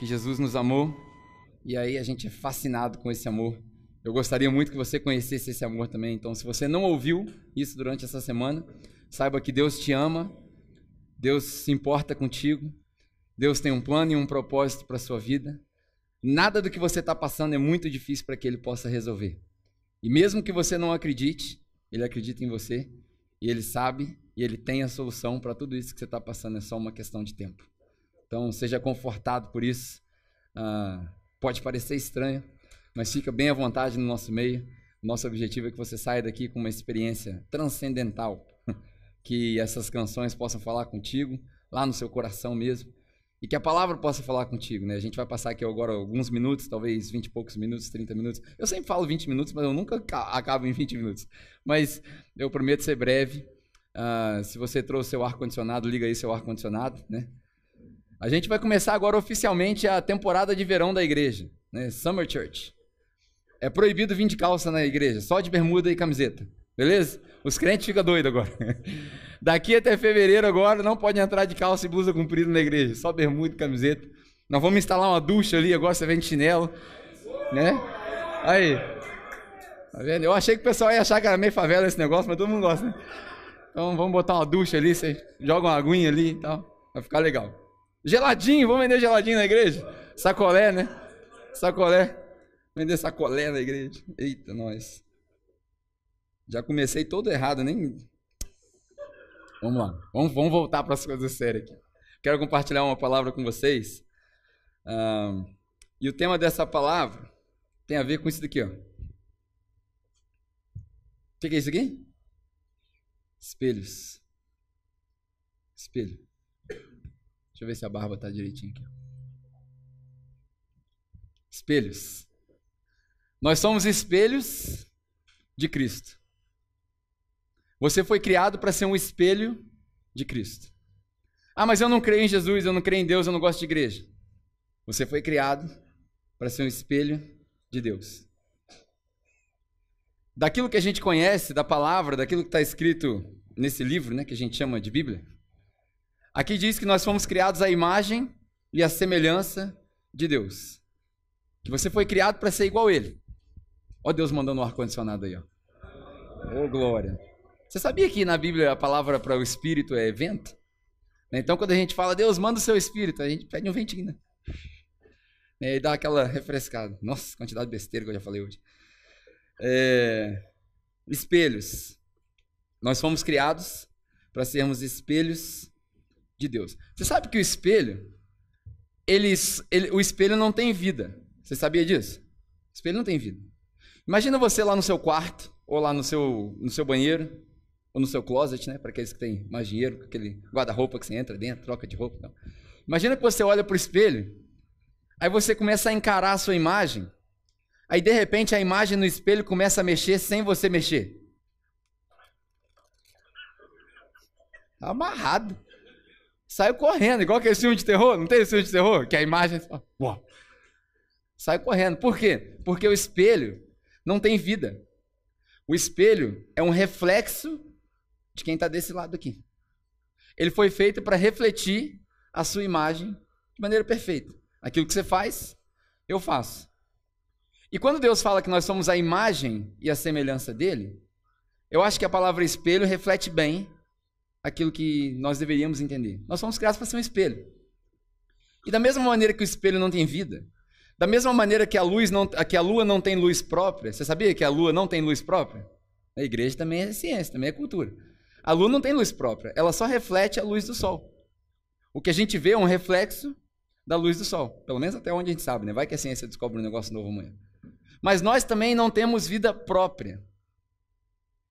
[0.00, 0.96] que Jesus nos amou
[1.62, 3.62] e aí a gente é fascinado com esse amor.
[4.02, 6.14] Eu gostaria muito que você conhecesse esse amor também.
[6.14, 8.64] Então, se você não ouviu isso durante essa semana,
[9.10, 10.34] saiba que Deus te ama,
[11.18, 12.72] Deus se importa contigo,
[13.36, 15.60] Deus tem um plano e um propósito para a sua vida.
[16.22, 19.38] Nada do que você está passando é muito difícil para que Ele possa resolver.
[20.02, 21.60] E mesmo que você não acredite,
[21.92, 22.90] Ele acredita em você
[23.38, 26.56] e Ele sabe e Ele tem a solução para tudo isso que você está passando.
[26.56, 27.70] É só uma questão de tempo.
[28.30, 30.00] Então, seja confortado por isso.
[30.54, 32.44] Ah, pode parecer estranho,
[32.94, 34.64] mas fica bem à vontade no nosso meio.
[35.02, 38.46] Nosso objetivo é que você saia daqui com uma experiência transcendental,
[39.24, 41.40] que essas canções possam falar contigo,
[41.72, 42.92] lá no seu coração mesmo,
[43.42, 44.94] e que a palavra possa falar contigo, né?
[44.94, 48.40] A gente vai passar aqui agora alguns minutos, talvez 20 e poucos minutos, 30 minutos.
[48.56, 49.96] Eu sempre falo 20 minutos, mas eu nunca
[50.28, 51.26] acabo em 20 minutos.
[51.64, 52.00] Mas
[52.36, 53.44] eu prometo ser breve.
[53.96, 57.26] Uh, se você trouxe seu ar-condicionado, liga aí seu ar-condicionado, né?
[58.20, 61.90] A gente vai começar agora oficialmente a temporada de verão da igreja, né?
[61.90, 62.74] Summer Church.
[63.62, 66.46] É proibido vir de calça na igreja, só de bermuda e camiseta.
[66.76, 67.18] Beleza?
[67.42, 68.50] Os crentes ficam doidos agora.
[69.40, 73.10] Daqui até fevereiro agora não pode entrar de calça e blusa comprida na igreja, só
[73.10, 74.06] bermuda e camiseta.
[74.50, 76.70] Nós vamos instalar uma ducha ali, agora você vem de chinelo,
[77.52, 77.72] né?
[78.42, 78.76] Aí.
[79.92, 80.24] Tá vendo?
[80.24, 82.50] Eu achei que o pessoal ia achar que era meio favela esse negócio, mas todo
[82.50, 82.94] mundo gosta, né?
[83.70, 86.90] Então vamos botar uma ducha ali, você joga uma aguinha ali e tal.
[86.92, 87.59] Vai ficar legal.
[88.04, 89.86] Geladinho, vamos vender geladinho na igreja?
[90.16, 90.88] Sacolé, né?
[91.52, 92.16] Sacolé.
[92.74, 94.02] Vender sacolé na igreja.
[94.16, 95.04] Eita, nós.
[96.48, 97.98] Já comecei todo errado, nem.
[99.62, 100.10] Vamos lá.
[100.12, 101.78] Vamos, vamos voltar para as coisas sérias aqui.
[102.22, 104.04] Quero compartilhar uma palavra com vocês.
[104.86, 105.44] Um,
[106.00, 107.30] e o tema dessa palavra
[107.86, 108.68] tem a ver com isso daqui, ó.
[108.68, 108.72] O
[111.40, 112.06] que, que é isso aqui?
[113.38, 114.22] Espelhos.
[115.76, 116.29] Espelho.
[117.60, 118.82] Deixa eu ver se a barba tá direitinho aqui.
[121.50, 122.26] Espelhos.
[123.38, 124.86] Nós somos espelhos
[125.58, 126.18] de Cristo.
[127.78, 129.62] Você foi criado para ser um espelho
[130.14, 130.72] de Cristo.
[131.54, 133.58] Ah, mas eu não creio em Jesus, eu não creio em Deus, eu não gosto
[133.58, 134.08] de igreja.
[134.86, 135.70] Você foi criado
[136.38, 137.22] para ser um espelho
[137.70, 138.26] de Deus.
[140.34, 144.32] Daquilo que a gente conhece, da palavra, daquilo que está escrito nesse livro, né, que
[144.32, 145.22] a gente chama de Bíblia,
[146.34, 148.34] aqui diz que nós fomos criados à imagem
[148.72, 149.76] e à semelhança
[150.12, 150.80] de Deus.
[151.62, 153.20] Que você foi criado para ser igual a Ele.
[154.04, 155.42] Ó Deus mandando um ar-condicionado aí, ó.
[156.54, 157.18] Ô, oh, glória.
[157.68, 160.56] Você sabia que na Bíblia a palavra para o espírito é vento?
[161.32, 164.06] Então, quando a gente fala, Deus, manda o seu espírito, a gente pede um ventinho,
[164.06, 164.16] né?
[165.60, 166.98] E dá aquela refrescada.
[167.00, 168.58] Nossa, quantidade de besteira que eu já falei hoje.
[169.60, 170.42] É...
[171.06, 171.98] Espelhos.
[172.80, 173.86] Nós fomos criados
[174.32, 175.69] para sermos espelhos
[176.40, 176.76] de Deus.
[176.96, 178.10] Você sabe que o espelho,
[179.06, 181.20] eles, ele, o espelho não tem vida.
[181.42, 182.18] Você sabia disso?
[182.18, 183.38] O espelho não tem vida.
[184.08, 187.30] Imagina você lá no seu quarto, ou lá no seu, no seu banheiro,
[187.92, 188.78] ou no seu closet, né?
[188.78, 192.32] Para aqueles que têm mais dinheiro, aquele guarda-roupa que você entra dentro, troca de roupa.
[192.88, 194.34] Imagina que você olha para o espelho,
[195.20, 197.10] aí você começa a encarar a sua imagem,
[197.88, 201.20] aí de repente a imagem no espelho começa a mexer sem você mexer.
[204.78, 205.54] Tá amarrado.
[206.50, 209.06] Saiu correndo, igual aquele filme de terror, não tem filme de terror?
[209.06, 209.60] Que a imagem.
[210.00, 210.26] Uau.
[211.36, 211.96] Sai correndo.
[211.96, 212.58] Por quê?
[212.64, 213.62] Porque o espelho
[214.04, 214.76] não tem vida.
[215.64, 217.64] O espelho é um reflexo
[218.34, 219.44] de quem está desse lado aqui.
[220.36, 222.00] Ele foi feito para refletir
[222.32, 224.34] a sua imagem de maneira perfeita.
[224.60, 225.56] Aquilo que você faz,
[226.08, 226.68] eu faço.
[227.70, 231.00] E quando Deus fala que nós somos a imagem e a semelhança dele,
[231.70, 233.70] eu acho que a palavra espelho reflete bem
[234.42, 236.20] aquilo que nós deveríamos entender.
[236.26, 237.46] Nós somos criados para ser um espelho.
[238.66, 240.46] E da mesma maneira que o espelho não tem vida,
[240.98, 244.04] da mesma maneira que a luz não, que a lua não tem luz própria, você
[244.04, 245.66] sabia que a lua não tem luz própria?
[246.16, 247.94] A igreja também é ciência, também é cultura.
[248.42, 251.10] A lua não tem luz própria, ela só reflete a luz do sol.
[251.92, 253.34] O que a gente vê é um reflexo
[253.86, 255.72] da luz do sol, pelo menos até onde a gente sabe, né?
[255.72, 257.32] Vai que a ciência descobre um negócio novo amanhã.
[258.02, 260.22] Mas nós também não temos vida própria.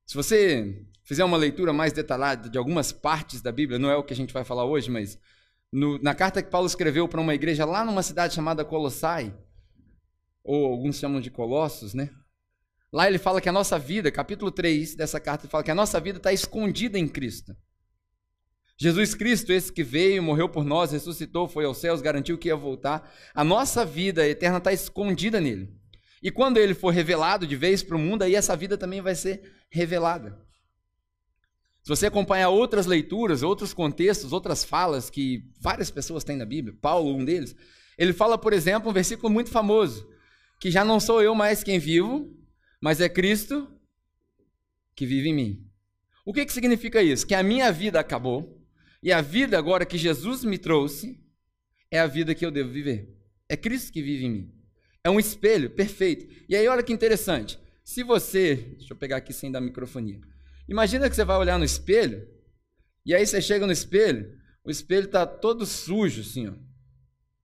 [0.06, 4.04] Se você fizer uma leitura mais detalhada de algumas partes da Bíblia, não é o
[4.04, 5.18] que a gente vai falar hoje, mas
[5.74, 9.36] no, na carta que Paulo escreveu para uma igreja lá numa cidade chamada Colossai,
[10.44, 12.12] ou alguns chamam de Colossos, né?
[12.94, 15.76] Lá ele fala que a nossa vida, capítulo 3 dessa carta, ele fala que a
[15.76, 17.58] nossa vida está escondida em Cristo.
[18.78, 22.56] Jesus Cristo, esse que veio, morreu por nós, ressuscitou, foi aos céus, garantiu que ia
[22.56, 23.12] voltar.
[23.34, 25.74] A nossa vida eterna está escondida nele.
[26.22, 29.16] E quando ele for revelado de vez para o mundo, aí essa vida também vai
[29.16, 29.42] ser
[29.72, 30.48] revelada.
[31.84, 36.76] Se você acompanhar outras leituras, outros contextos, outras falas que várias pessoas têm na Bíblia,
[36.82, 37.56] Paulo, um deles,
[37.98, 40.08] Ele fala, por exemplo, um versículo muito famoso,
[40.60, 42.36] que já não sou eu mais quem vivo,
[42.82, 43.68] mas é Cristo
[44.96, 45.66] que vive em mim.
[46.26, 47.26] O que, que significa isso?
[47.26, 48.62] Que a minha vida acabou
[49.02, 51.20] e a vida agora que Jesus me trouxe
[51.90, 53.16] é a vida que eu devo viver.
[53.48, 54.54] É Cristo que vive em mim.
[55.04, 56.28] É um espelho perfeito.
[56.48, 57.58] E aí, olha que interessante.
[57.84, 58.56] Se você.
[58.78, 60.20] Deixa eu pegar aqui sem dar microfonia.
[60.70, 62.30] Imagina que você vai olhar no espelho,
[63.04, 66.54] e aí você chega no espelho, o espelho está todo sujo, assim, ó.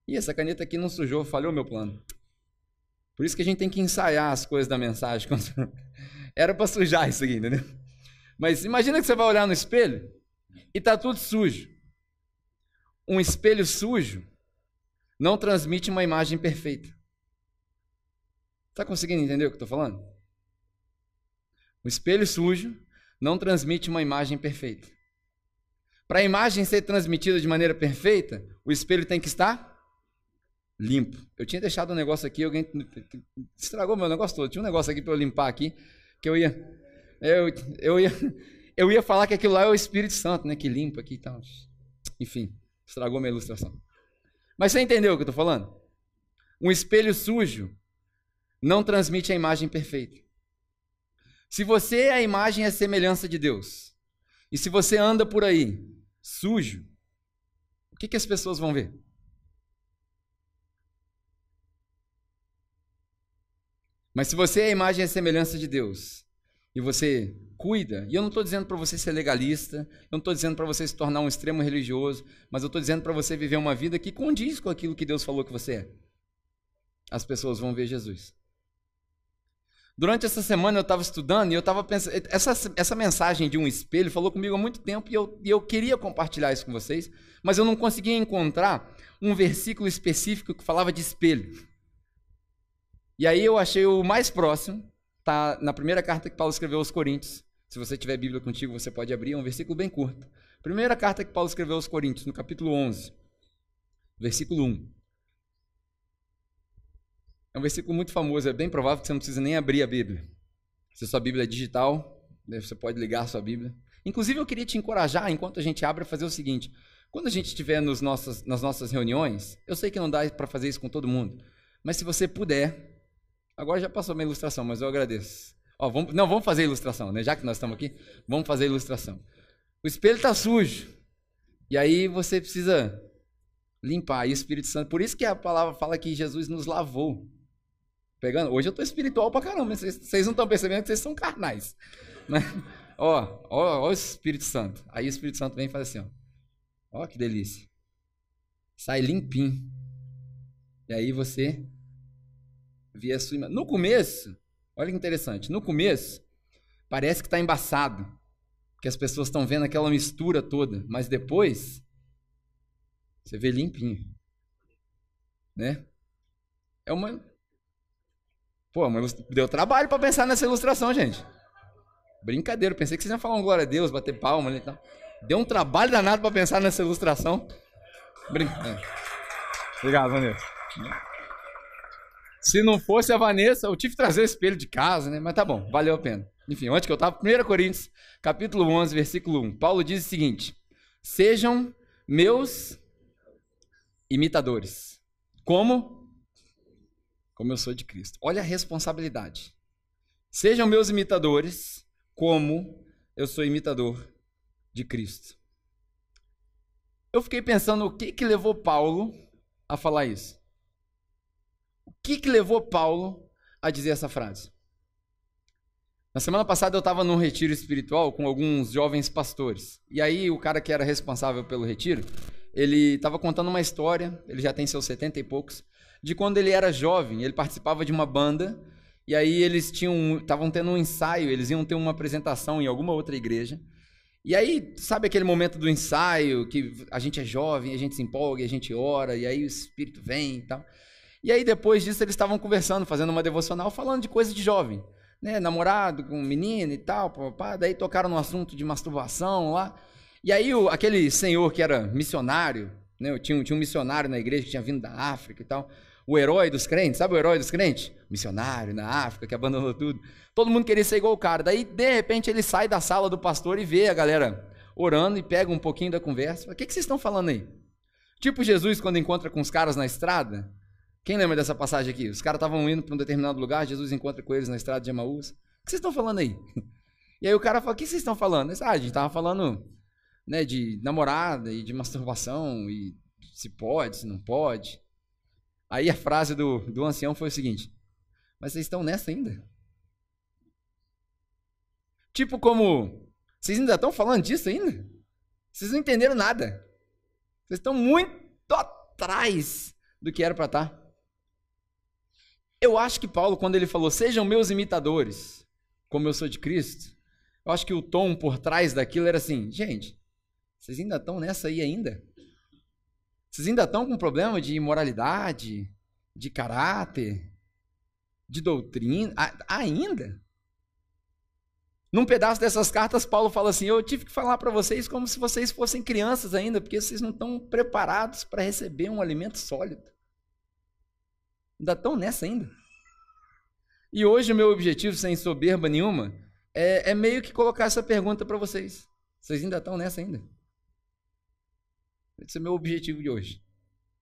[0.08, 2.00] E essa caneta aqui não sujou, falhou meu plano.
[3.16, 5.28] Por isso que a gente tem que ensaiar as coisas da mensagem.
[6.36, 7.66] Era para sujar isso aqui, entendeu?
[8.38, 10.14] Mas imagina que você vai olhar no espelho
[10.72, 11.68] e está tudo sujo.
[13.08, 14.24] Um espelho sujo
[15.18, 16.96] não transmite uma imagem perfeita.
[18.70, 20.06] Está conseguindo entender o que eu estou falando?
[21.84, 22.85] Um espelho sujo
[23.26, 24.88] não transmite uma imagem perfeita.
[26.08, 29.76] Para a imagem ser transmitida de maneira perfeita, o espelho tem que estar
[30.80, 31.18] limpo.
[31.36, 32.68] Eu tinha deixado um negócio aqui, alguém
[33.58, 34.48] estragou meu negócio todo.
[34.48, 35.74] Tinha um negócio aqui para eu limpar aqui,
[36.22, 36.56] que eu ia,
[37.20, 37.50] eu,
[37.80, 38.12] eu ia,
[38.78, 41.20] eu ia falar que aquilo lá é o Espírito Santo, né, que limpa aqui e
[41.20, 41.42] tal.
[42.20, 42.56] Enfim,
[42.86, 43.76] estragou minha ilustração.
[44.56, 45.76] Mas você entendeu o que eu estou falando?
[46.62, 47.76] Um espelho sujo
[48.62, 50.25] não transmite a imagem perfeita.
[51.50, 53.96] Se você é a imagem e a semelhança de Deus,
[54.52, 55.86] e se você anda por aí
[56.22, 56.86] sujo,
[57.92, 58.94] o que, que as pessoas vão ver?
[64.14, 66.26] Mas se você é a imagem e a semelhança de Deus,
[66.74, 70.34] e você cuida, e eu não estou dizendo para você ser legalista, eu não estou
[70.34, 73.58] dizendo para você se tornar um extremo religioso, mas eu estou dizendo para você viver
[73.58, 75.90] uma vida que condiz com aquilo que Deus falou que você é.
[77.12, 78.34] As pessoas vão ver Jesus.
[79.98, 82.22] Durante essa semana eu estava estudando e eu estava pensando.
[82.30, 85.62] Essa, essa mensagem de um espelho falou comigo há muito tempo e eu, e eu
[85.62, 87.10] queria compartilhar isso com vocês,
[87.42, 91.58] mas eu não conseguia encontrar um versículo específico que falava de espelho.
[93.18, 94.84] E aí eu achei o mais próximo,
[95.24, 97.46] tá na primeira carta que Paulo escreveu aos Coríntios.
[97.70, 100.28] Se você tiver Bíblia contigo, você pode abrir, é um versículo bem curto.
[100.62, 103.14] Primeira carta que Paulo escreveu aos Coríntios, no capítulo 11,
[104.20, 104.95] versículo 1.
[107.56, 109.88] É um versículo muito famoso, é bem provável que você não precisa nem abrir a
[109.88, 110.28] Bíblia.
[110.94, 113.74] Se a sua Bíblia é digital, né, você pode ligar a sua Bíblia.
[114.06, 116.70] Inclusive, eu queria te encorajar, enquanto a gente abre, a fazer o seguinte.
[117.10, 120.82] Quando a gente estiver nas nossas reuniões, eu sei que não dá para fazer isso
[120.82, 121.42] com todo mundo,
[121.82, 123.02] mas se você puder,
[123.56, 125.56] agora já passou a minha ilustração, mas eu agradeço.
[125.80, 127.24] Ó, vamos, não, vamos fazer a ilustração, né?
[127.24, 127.96] Já que nós estamos aqui,
[128.28, 129.18] vamos fazer a ilustração.
[129.82, 130.90] O espelho está sujo.
[131.70, 133.02] E aí você precisa
[133.82, 134.28] limpar.
[134.28, 134.90] E o Espírito Santo.
[134.90, 137.34] Por isso que a palavra fala que Jesus nos lavou.
[138.26, 138.52] Pegando?
[138.52, 139.76] Hoje eu tô espiritual pra caramba.
[139.76, 141.76] Vocês, vocês não estão percebendo que vocês são carnais.
[142.28, 142.40] Né?
[142.98, 144.84] Ó, ó, ó o Espírito Santo.
[144.88, 146.06] Aí o Espírito Santo vem e faz assim, ó.
[146.92, 147.70] Ó que delícia.
[148.76, 149.72] Sai limpinho.
[150.90, 151.64] E aí você
[152.96, 153.48] vê a sua.
[153.48, 154.36] No começo,
[154.76, 155.52] olha que interessante.
[155.52, 156.28] No começo,
[156.90, 158.12] parece que está embaçado.
[158.82, 160.84] Que as pessoas estão vendo aquela mistura toda.
[160.88, 161.80] Mas depois,
[163.24, 164.04] você vê limpinho.
[165.56, 165.86] Né?
[166.88, 167.24] É uma
[168.76, 171.26] Pô, mas deu trabalho para pensar nessa ilustração, gente.
[172.22, 174.78] Brincadeira, pensei que vocês iam falar um glória a Deus, bater palma e tal.
[175.22, 177.48] Deu um trabalho danado para pensar nessa ilustração.
[178.30, 178.48] Brin...
[178.48, 178.82] É.
[179.80, 180.46] Obrigado, Vanessa.
[182.42, 185.22] Se não fosse a Vanessa, eu tive que trazer o espelho de casa, né?
[185.22, 186.28] Mas tá bom, valeu a pena.
[186.50, 187.18] Enfim, onde que eu estava?
[187.24, 187.90] 1 Coríntios,
[188.22, 189.58] capítulo 11, versículo 1.
[189.58, 190.54] Paulo diz o seguinte:
[191.02, 191.74] Sejam
[192.06, 192.78] meus
[194.10, 195.00] imitadores.
[195.46, 195.95] Como?
[197.36, 198.18] Como eu sou de Cristo.
[198.22, 199.54] Olha a responsabilidade.
[200.32, 202.84] Sejam meus imitadores, como
[203.16, 204.12] eu sou imitador
[204.74, 205.38] de Cristo.
[207.14, 209.14] Eu fiquei pensando o que, que levou Paulo
[209.70, 210.40] a falar isso.
[211.86, 213.30] O que, que levou Paulo
[213.62, 214.52] a dizer essa frase?
[216.14, 219.82] Na semana passada eu estava num retiro espiritual com alguns jovens pastores.
[219.90, 222.02] E aí o cara que era responsável pelo retiro,
[222.54, 225.64] ele estava contando uma história, ele já tem seus setenta e poucos,
[226.06, 227.24] de quando ele era jovem.
[227.24, 228.62] Ele participava de uma banda
[229.08, 232.94] e aí eles tinham, estavam tendo um ensaio, eles iam ter uma apresentação em alguma
[232.94, 233.60] outra igreja.
[234.24, 238.04] E aí, sabe aquele momento do ensaio que a gente é jovem, a gente se
[238.04, 240.64] empolga, a gente ora, e aí o Espírito vem e tal.
[241.24, 244.84] E aí depois disso eles estavam conversando, fazendo uma devocional, falando de coisa de jovem,
[245.20, 247.58] né, namorado com menina e tal, papá.
[247.58, 249.76] daí tocaram no assunto de masturbação lá.
[250.24, 254.44] E aí o, aquele senhor que era missionário, né, tinha, tinha um missionário na igreja
[254.44, 255.68] que tinha vindo da África e tal,
[256.08, 257.92] o herói dos crentes, sabe o herói dos crentes?
[258.10, 260.00] Missionário na África, que abandonou tudo.
[260.34, 261.42] Todo mundo queria ser igual o cara.
[261.42, 265.24] Daí, de repente, ele sai da sala do pastor e vê a galera orando e
[265.24, 266.52] pega um pouquinho da conversa.
[266.52, 267.48] O que, que vocês estão falando aí?
[268.20, 270.52] Tipo Jesus quando encontra com os caras na estrada.
[271.04, 272.10] Quem lembra dessa passagem aqui?
[272.10, 274.90] Os caras estavam indo para um determinado lugar, Jesus encontra com eles na estrada de
[274.90, 275.30] Emaús.
[275.30, 275.34] O
[275.66, 276.36] que vocês estão falando aí?
[277.22, 278.52] E aí o cara fala: O que vocês estão falando?
[278.62, 279.66] ah, a gente estava falando
[280.28, 282.94] né, de namorada e de masturbação e
[283.34, 284.80] se pode, se não pode.
[285.76, 287.70] Aí a frase do, do ancião foi o seguinte:
[288.40, 289.44] Mas vocês estão nessa ainda?
[292.14, 294.90] Tipo como, vocês ainda estão falando disso ainda?
[295.52, 296.66] Vocês não entenderam nada.
[297.46, 298.10] Vocês estão muito
[298.50, 300.70] atrás do que era para estar.
[300.70, 300.86] Tá.
[302.62, 305.46] Eu acho que Paulo, quando ele falou, sejam meus imitadores,
[305.90, 306.96] como eu sou de Cristo,
[307.46, 310.00] eu acho que o tom por trás daquilo era assim, gente,
[310.58, 312.02] vocês ainda estão nessa aí ainda?
[313.36, 315.70] Vocês ainda estão com problema de imoralidade,
[316.16, 317.30] de caráter,
[318.30, 319.14] de doutrina?
[319.46, 320.24] ainda?
[321.92, 325.20] Num pedaço dessas cartas, Paulo fala assim: Eu tive que falar para vocês como se
[325.20, 329.84] vocês fossem crianças ainda, porque vocês não estão preparados para receber um alimento sólido.
[331.60, 332.50] Ainda estão nessa ainda.
[333.92, 336.14] E hoje o meu objetivo, sem soberba nenhuma,
[336.54, 338.88] é, é meio que colocar essa pergunta para vocês.
[339.20, 340.24] Vocês ainda estão nessa ainda?
[342.20, 343.42] Esse é o meu objetivo de hoje.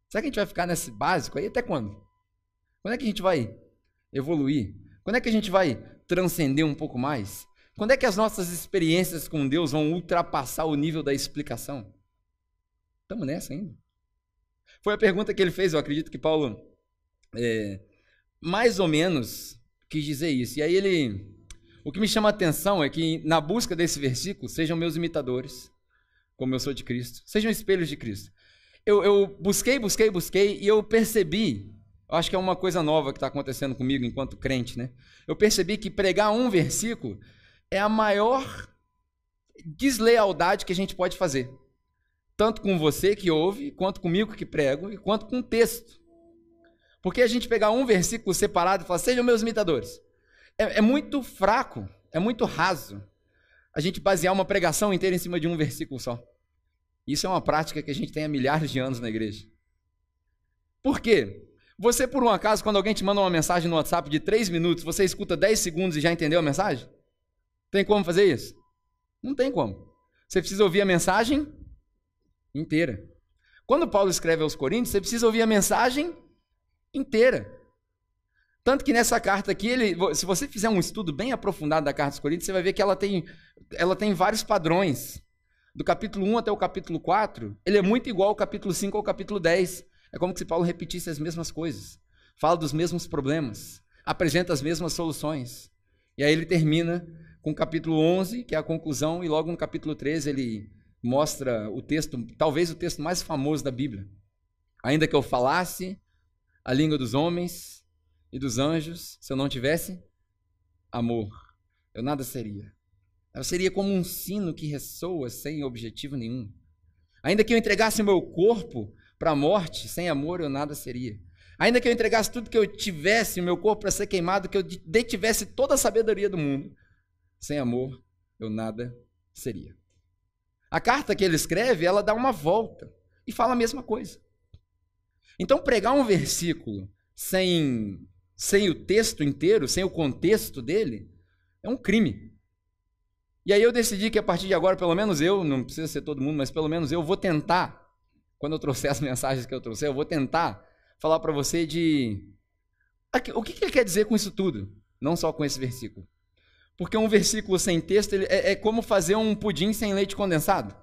[0.09, 2.01] Será que a gente vai ficar nesse básico aí até quando?
[2.81, 3.55] Quando é que a gente vai
[4.11, 4.75] evoluir?
[5.03, 5.75] Quando é que a gente vai
[6.07, 7.47] transcender um pouco mais?
[7.75, 11.91] Quando é que as nossas experiências com Deus vão ultrapassar o nível da explicação?
[13.01, 13.75] Estamos nessa ainda.
[14.81, 16.61] Foi a pergunta que ele fez, eu acredito que Paulo
[17.35, 17.79] é,
[18.39, 20.59] mais ou menos quis dizer isso.
[20.59, 21.33] E aí ele.
[21.83, 25.72] O que me chama a atenção é que na busca desse versículo, sejam meus imitadores,
[26.43, 28.29] como eu sou de Cristo, sejam espelhos de Cristo.
[28.85, 31.73] Eu, eu busquei, busquei, busquei e eu percebi,
[32.09, 34.91] acho que é uma coisa nova que está acontecendo comigo enquanto crente, né?
[35.25, 37.17] Eu percebi que pregar um versículo
[37.71, 38.67] é a maior
[39.65, 41.49] deslealdade que a gente pode fazer.
[42.35, 45.97] Tanto com você que ouve, quanto comigo que prego, e quanto com o texto.
[47.01, 49.97] Porque a gente pegar um versículo separado e falar, sejam meus imitadores,
[50.57, 53.01] é, é muito fraco, é muito raso
[53.73, 56.23] a gente basear uma pregação inteira em cima de um versículo só.
[57.05, 59.45] Isso é uma prática que a gente tem há milhares de anos na igreja.
[60.81, 61.49] Por quê?
[61.77, 64.83] Você, por um acaso, quando alguém te manda uma mensagem no WhatsApp de 3 minutos,
[64.83, 66.87] você escuta 10 segundos e já entendeu a mensagem?
[67.71, 68.55] Tem como fazer isso?
[69.21, 69.91] Não tem como.
[70.27, 71.47] Você precisa ouvir a mensagem
[72.53, 73.03] inteira.
[73.65, 76.15] Quando Paulo escreve aos Coríntios, você precisa ouvir a mensagem
[76.93, 77.51] inteira.
[78.63, 82.11] Tanto que nessa carta aqui, ele, se você fizer um estudo bem aprofundado da carta
[82.11, 83.25] dos Coríntios, você vai ver que ela tem,
[83.73, 85.21] ela tem vários padrões.
[85.75, 89.01] Do capítulo 1 até o capítulo 4, ele é muito igual ao capítulo 5 ao
[89.01, 89.83] capítulo 10.
[90.11, 91.99] É como se Paulo repetisse as mesmas coisas.
[92.37, 93.81] Fala dos mesmos problemas.
[94.05, 95.71] Apresenta as mesmas soluções.
[96.15, 97.07] E aí ele termina
[97.41, 101.67] com o capítulo 11, que é a conclusão, e logo no capítulo 13 ele mostra
[101.71, 104.07] o texto, talvez o texto mais famoso da Bíblia.
[104.83, 105.99] Ainda que eu falasse
[106.63, 107.83] a língua dos homens
[108.31, 110.03] e dos anjos, se eu não tivesse
[110.91, 111.31] amor,
[111.95, 112.71] eu nada seria.
[113.33, 116.51] Eu seria como um sino que ressoa sem objetivo nenhum.
[117.23, 121.19] Ainda que eu entregasse o meu corpo para a morte, sem amor eu nada seria.
[121.57, 124.57] Ainda que eu entregasse tudo que eu tivesse, o meu corpo para ser queimado, que
[124.57, 126.75] eu detivesse toda a sabedoria do mundo,
[127.39, 128.03] sem amor,
[128.39, 128.95] eu nada
[129.33, 129.75] seria.
[130.69, 132.91] A carta que ele escreve, ela dá uma volta
[133.25, 134.19] e fala a mesma coisa.
[135.39, 141.09] Então, pregar um versículo sem, sem o texto inteiro, sem o contexto dele,
[141.61, 142.32] é um crime.
[143.45, 146.01] E aí eu decidi que a partir de agora, pelo menos eu, não precisa ser
[146.01, 147.89] todo mundo, mas pelo menos eu vou tentar,
[148.37, 150.65] quando eu trouxer as mensagens que eu trouxer, eu vou tentar
[150.99, 152.29] falar para você de
[153.35, 156.07] o que ele quer dizer com isso tudo, não só com esse versículo.
[156.75, 160.75] Porque um versículo sem texto é, é como fazer um pudim sem leite condensado.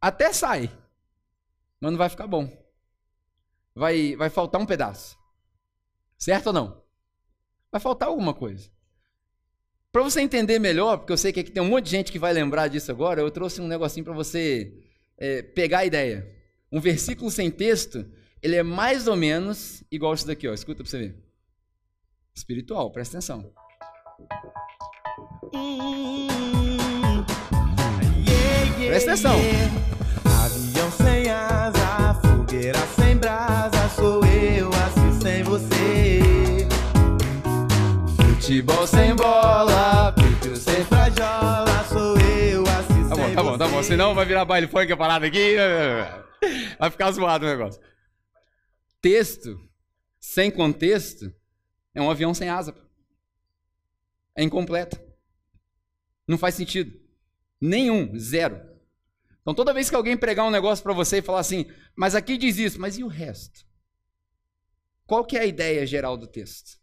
[0.00, 0.70] Até sai,
[1.80, 2.50] mas não vai ficar bom.
[3.74, 5.18] Vai, vai faltar um pedaço.
[6.16, 6.82] Certo ou não?
[7.70, 8.70] Vai faltar alguma coisa.
[9.90, 12.18] Para você entender melhor, porque eu sei que aqui tem um monte de gente que
[12.18, 14.72] vai lembrar disso agora, eu trouxe um negocinho para você
[15.16, 16.28] é, pegar a ideia.
[16.70, 18.04] Um versículo sem texto,
[18.42, 20.52] ele é mais ou menos igual isso daqui, ó.
[20.52, 21.16] Escuta para você ver.
[22.34, 23.50] Espiritual, presta atenção.
[28.76, 29.36] Presta atenção.
[30.44, 36.37] Avião sem asa, fogueira sem brasa, sou eu assim sem você.
[38.48, 43.58] Futebol sem bola, peito sem frajola, sou eu assim tá bom, Tá bom, tá bom,
[43.58, 43.82] tá bom.
[43.82, 45.54] Senão vai virar baile funk a parada aqui.
[46.78, 47.78] Vai ficar zoado o negócio.
[49.02, 49.60] Texto
[50.18, 51.30] sem contexto
[51.94, 52.74] é um avião sem asa
[54.34, 54.98] é incompleta.
[56.26, 56.98] Não faz sentido.
[57.60, 58.62] Nenhum, zero.
[59.42, 62.38] Então toda vez que alguém pregar um negócio para você e falar assim, mas aqui
[62.38, 63.66] diz isso, mas e o resto?
[65.06, 66.77] Qual que é a ideia geral do texto?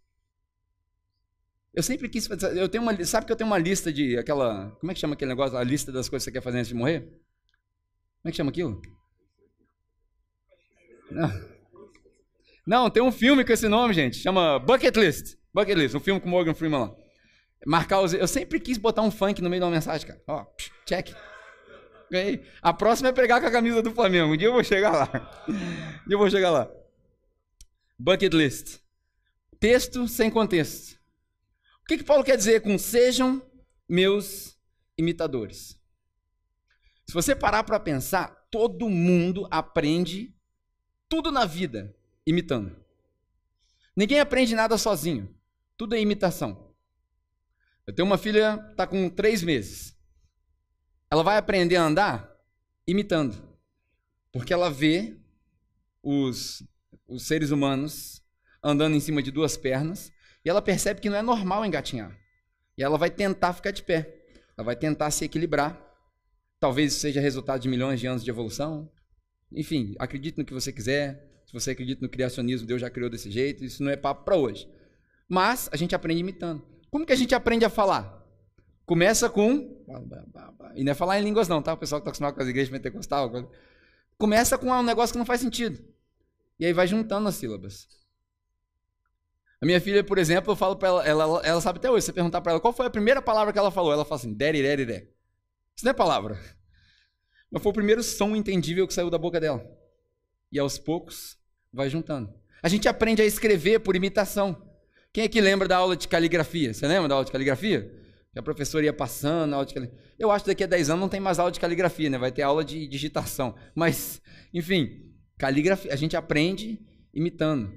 [1.76, 4.72] Eu sempre quis fazer, eu tenho uma, sabe que eu tenho uma lista de aquela,
[4.80, 6.70] como é que chama aquele negócio, a lista das coisas que você quer fazer antes
[6.70, 7.02] de morrer?
[7.02, 8.82] Como é que chama aquilo?
[11.12, 11.56] Não.
[12.66, 15.36] Não, tem um filme com esse nome, gente, chama Bucket List.
[15.54, 16.96] Bucket List, um filme com Morgan Freeman lá.
[17.66, 18.14] Marcar os.
[18.14, 20.22] Eu sempre quis botar um funk no meio de uma mensagem, cara.
[20.28, 20.46] Ó,
[20.86, 21.10] check.
[22.12, 22.44] Ganhei.
[22.62, 24.34] A próxima é pegar com a camisa do Flamengo.
[24.34, 25.44] Um dia eu vou chegar lá.
[25.48, 25.54] Um
[26.08, 26.70] dia eu vou chegar lá.
[27.98, 28.80] Bucket list.
[29.60, 30.95] Texto sem contexto.
[31.86, 33.40] O que, que Paulo quer dizer com sejam
[33.88, 34.58] meus
[34.98, 35.80] imitadores?
[37.08, 40.36] Se você parar para pensar, todo mundo aprende
[41.08, 42.76] tudo na vida imitando.
[43.96, 45.32] Ninguém aprende nada sozinho.
[45.78, 46.74] Tudo é imitação.
[47.86, 49.96] Eu tenho uma filha, está com três meses.
[51.12, 52.36] Ela vai aprender a andar
[52.88, 53.38] imitando.
[54.32, 55.20] Porque ela vê
[56.02, 56.64] os,
[57.08, 58.24] os seres humanos
[58.64, 60.12] andando em cima de duas pernas
[60.46, 62.16] e ela percebe que não é normal engatinhar.
[62.78, 64.24] E ela vai tentar ficar de pé.
[64.56, 65.82] Ela vai tentar se equilibrar.
[66.60, 68.90] Talvez isso seja resultado de milhões de anos de evolução.
[69.52, 71.42] Enfim, acredite no que você quiser.
[71.48, 73.66] Se você acredita no criacionismo, Deus já criou desse jeito.
[73.66, 74.70] Isso não é papo para hoje.
[75.28, 76.64] Mas a gente aprende imitando.
[76.92, 78.24] Como que a gente aprende a falar?
[78.86, 79.84] Começa com.
[80.76, 81.74] E não é falar em línguas, não, tá?
[81.74, 83.52] O pessoal que está acostumado com as igrejas pentecostal.
[84.18, 85.84] Começa com um negócio que não faz sentido.
[86.60, 87.88] E aí vai juntando as sílabas.
[89.62, 92.14] A minha filha, por exemplo, eu falo para ela, ela, ela sabe até hoje, você
[92.14, 94.62] perguntar para ela qual foi a primeira palavra que ela falou, ela fala assim, daddy.
[95.76, 96.40] Isso não é palavra.
[97.52, 99.66] Mas foi o primeiro som entendível que saiu da boca dela.
[100.52, 101.38] E aos poucos,
[101.72, 102.34] vai juntando.
[102.62, 104.62] A gente aprende a escrever por imitação.
[105.14, 106.74] Quem é que lembra da aula de caligrafia?
[106.74, 107.90] Você lembra da aula de caligrafia?
[108.36, 110.06] A professora ia passando, a aula de caligrafia.
[110.20, 112.18] Eu acho que daqui a 10 anos não tem mais aula de caligrafia, né?
[112.18, 113.56] Vai ter aula de digitação.
[113.74, 114.22] Mas,
[114.54, 116.80] enfim, caligrafia, a gente aprende
[117.14, 117.72] imitando.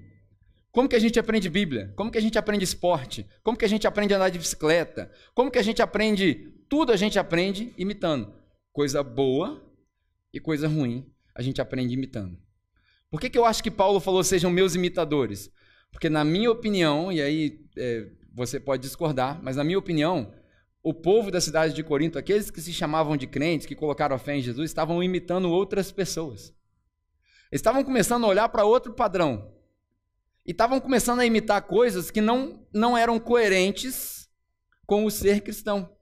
[0.71, 1.93] Como que a gente aprende Bíblia?
[1.97, 3.27] Como que a gente aprende esporte?
[3.43, 5.11] Como que a gente aprende a andar de bicicleta?
[5.35, 6.53] Como que a gente aprende?
[6.69, 8.33] Tudo a gente aprende imitando.
[8.73, 9.65] Coisa boa
[10.33, 12.39] e coisa ruim a gente aprende imitando.
[13.11, 15.51] Por que, que eu acho que Paulo falou sejam meus imitadores?
[15.91, 20.35] Porque, na minha opinião, e aí é, você pode discordar, mas na minha opinião,
[20.83, 24.19] o povo da cidade de Corinto, aqueles que se chamavam de crentes, que colocaram a
[24.19, 26.55] fé em Jesus, estavam imitando outras pessoas.
[27.51, 29.58] Eles estavam começando a olhar para outro padrão.
[30.49, 34.31] E estavam começando a imitar coisas que não, não eram coerentes
[34.87, 35.95] com o ser cristão.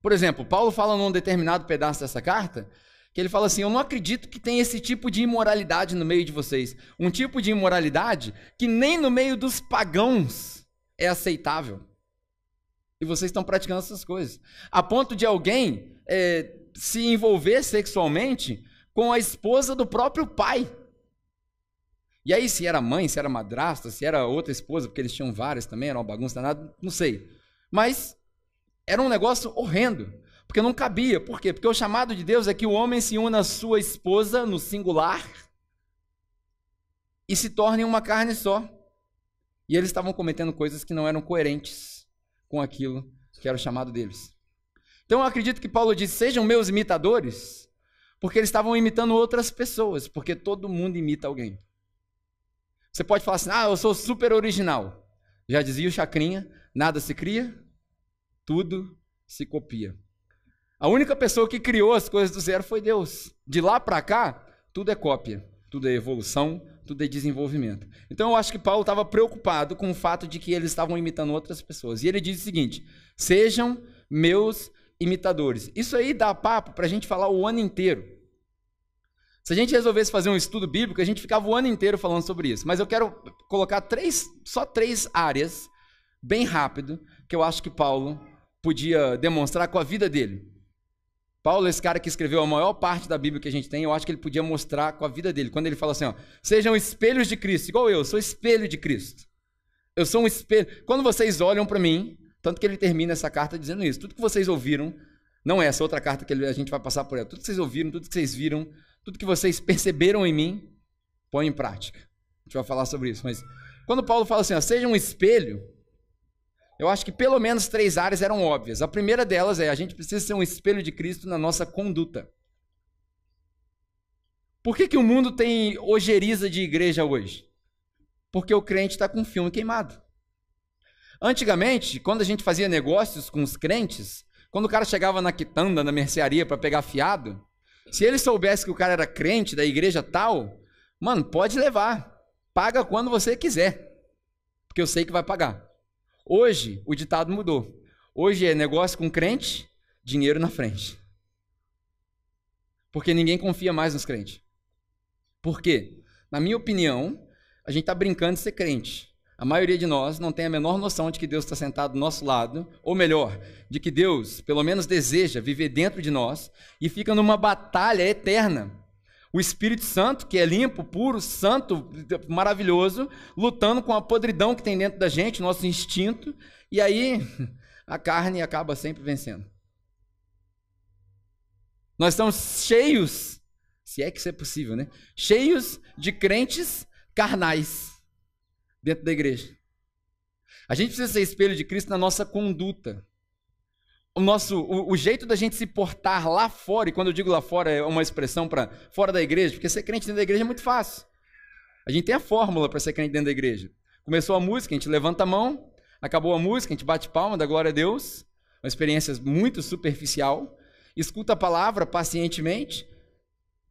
[0.00, 2.70] Por exemplo, Paulo fala num determinado pedaço dessa carta
[3.12, 6.24] que ele fala assim: Eu não acredito que tem esse tipo de imoralidade no meio
[6.24, 6.76] de vocês.
[7.00, 10.64] Um tipo de imoralidade que nem no meio dos pagãos
[10.96, 11.80] é aceitável.
[13.00, 14.40] E vocês estão praticando essas coisas.
[14.70, 18.62] A ponto de alguém é, se envolver sexualmente
[18.94, 20.70] com a esposa do próprio pai.
[22.30, 25.32] E aí, se era mãe, se era madrasta, se era outra esposa, porque eles tinham
[25.32, 27.28] várias também, era uma bagunça nada, não sei.
[27.68, 28.16] Mas
[28.86, 30.14] era um negócio horrendo.
[30.46, 31.18] Porque não cabia.
[31.18, 31.52] Por quê?
[31.52, 34.60] Porque o chamado de Deus é que o homem se una à sua esposa no
[34.60, 35.28] singular
[37.28, 38.62] e se tornem uma carne só.
[39.68, 42.06] E eles estavam cometendo coisas que não eram coerentes
[42.48, 44.32] com aquilo que era o chamado deles.
[45.04, 47.68] Então eu acredito que Paulo diz: sejam meus imitadores,
[48.20, 51.58] porque eles estavam imitando outras pessoas, porque todo mundo imita alguém.
[52.92, 55.08] Você pode falar assim: ah, eu sou super original.
[55.48, 57.54] Já dizia o Chacrinha: nada se cria,
[58.44, 59.96] tudo se copia.
[60.78, 63.34] A única pessoa que criou as coisas do zero foi Deus.
[63.46, 67.86] De lá para cá, tudo é cópia, tudo é evolução, tudo é desenvolvimento.
[68.10, 71.32] Então eu acho que Paulo estava preocupado com o fato de que eles estavam imitando
[71.32, 72.02] outras pessoas.
[72.02, 72.84] E ele diz o seguinte:
[73.16, 75.70] sejam meus imitadores.
[75.74, 78.19] Isso aí dá papo para a gente falar o ano inteiro.
[79.42, 82.22] Se a gente resolvesse fazer um estudo bíblico, a gente ficava o ano inteiro falando
[82.22, 82.66] sobre isso.
[82.66, 83.10] Mas eu quero
[83.48, 85.68] colocar três, só três áreas,
[86.22, 88.20] bem rápido, que eu acho que Paulo
[88.62, 90.50] podia demonstrar com a vida dele.
[91.42, 93.92] Paulo, esse cara que escreveu a maior parte da Bíblia que a gente tem, eu
[93.92, 95.48] acho que ele podia mostrar com a vida dele.
[95.48, 99.24] Quando ele fala assim, ó, sejam espelhos de Cristo, igual eu, sou espelho de Cristo.
[99.96, 100.66] Eu sou um espelho.
[100.84, 104.20] Quando vocês olham para mim, tanto que ele termina essa carta dizendo isso, tudo que
[104.20, 104.94] vocês ouviram,
[105.42, 107.58] não é essa outra carta que a gente vai passar por ela, tudo que vocês
[107.58, 108.68] ouviram, tudo que vocês viram,
[109.04, 110.76] tudo que vocês perceberam em mim,
[111.30, 111.98] põe em prática.
[111.98, 113.42] A gente vai falar sobre isso, mas
[113.86, 115.62] quando Paulo fala assim, ó, seja um espelho,
[116.78, 118.82] eu acho que pelo menos três áreas eram óbvias.
[118.82, 122.30] A primeira delas é a gente precisa ser um espelho de Cristo na nossa conduta.
[124.62, 127.48] Por que, que o mundo tem ojeriza de igreja hoje?
[128.30, 130.00] Porque o crente está com o filme queimado.
[131.20, 135.84] Antigamente, quando a gente fazia negócios com os crentes, Quando o cara chegava na quitanda,
[135.84, 137.40] na mercearia para pegar fiado,
[137.90, 140.60] se ele soubesse que o cara era crente da igreja tal,
[140.98, 142.10] mano, pode levar.
[142.52, 143.90] Paga quando você quiser.
[144.68, 145.68] Porque eu sei que vai pagar.
[146.24, 147.82] Hoje, o ditado mudou.
[148.14, 149.68] Hoje é negócio com crente,
[150.04, 150.98] dinheiro na frente.
[152.92, 154.40] Porque ninguém confia mais nos crentes.
[155.40, 156.02] Por quê?
[156.30, 157.26] Na minha opinião,
[157.64, 159.09] a gente está brincando de ser crente.
[159.40, 161.98] A maioria de nós não tem a menor noção de que Deus está sentado do
[161.98, 166.90] nosso lado, ou melhor, de que Deus, pelo menos, deseja viver dentro de nós e
[166.90, 168.70] fica numa batalha eterna.
[169.32, 171.90] O Espírito Santo, que é limpo, puro, santo,
[172.28, 176.36] maravilhoso, lutando com a podridão que tem dentro da gente, nosso instinto,
[176.70, 177.26] e aí
[177.86, 179.46] a carne acaba sempre vencendo.
[181.98, 183.40] Nós estamos cheios,
[183.82, 184.86] se é que isso é possível, né?
[185.16, 187.89] Cheios de crentes carnais
[188.82, 189.56] dentro da igreja.
[190.68, 193.06] A gente precisa ser espelho de Cristo na nossa conduta.
[194.14, 197.30] O nosso o, o, jeito da gente se portar lá fora, e quando eu digo
[197.30, 200.42] lá fora é uma expressão para fora da igreja, porque ser crente dentro da igreja
[200.42, 201.06] é muito fácil.
[201.86, 203.70] A gente tem a fórmula para ser crente dentro da igreja.
[204.04, 207.38] Começou a música, a gente levanta a mão, acabou a música, a gente bate palma,
[207.38, 208.26] dá glória a Deus.
[208.62, 210.58] Uma experiência muito superficial.
[210.96, 212.88] Escuta a palavra pacientemente,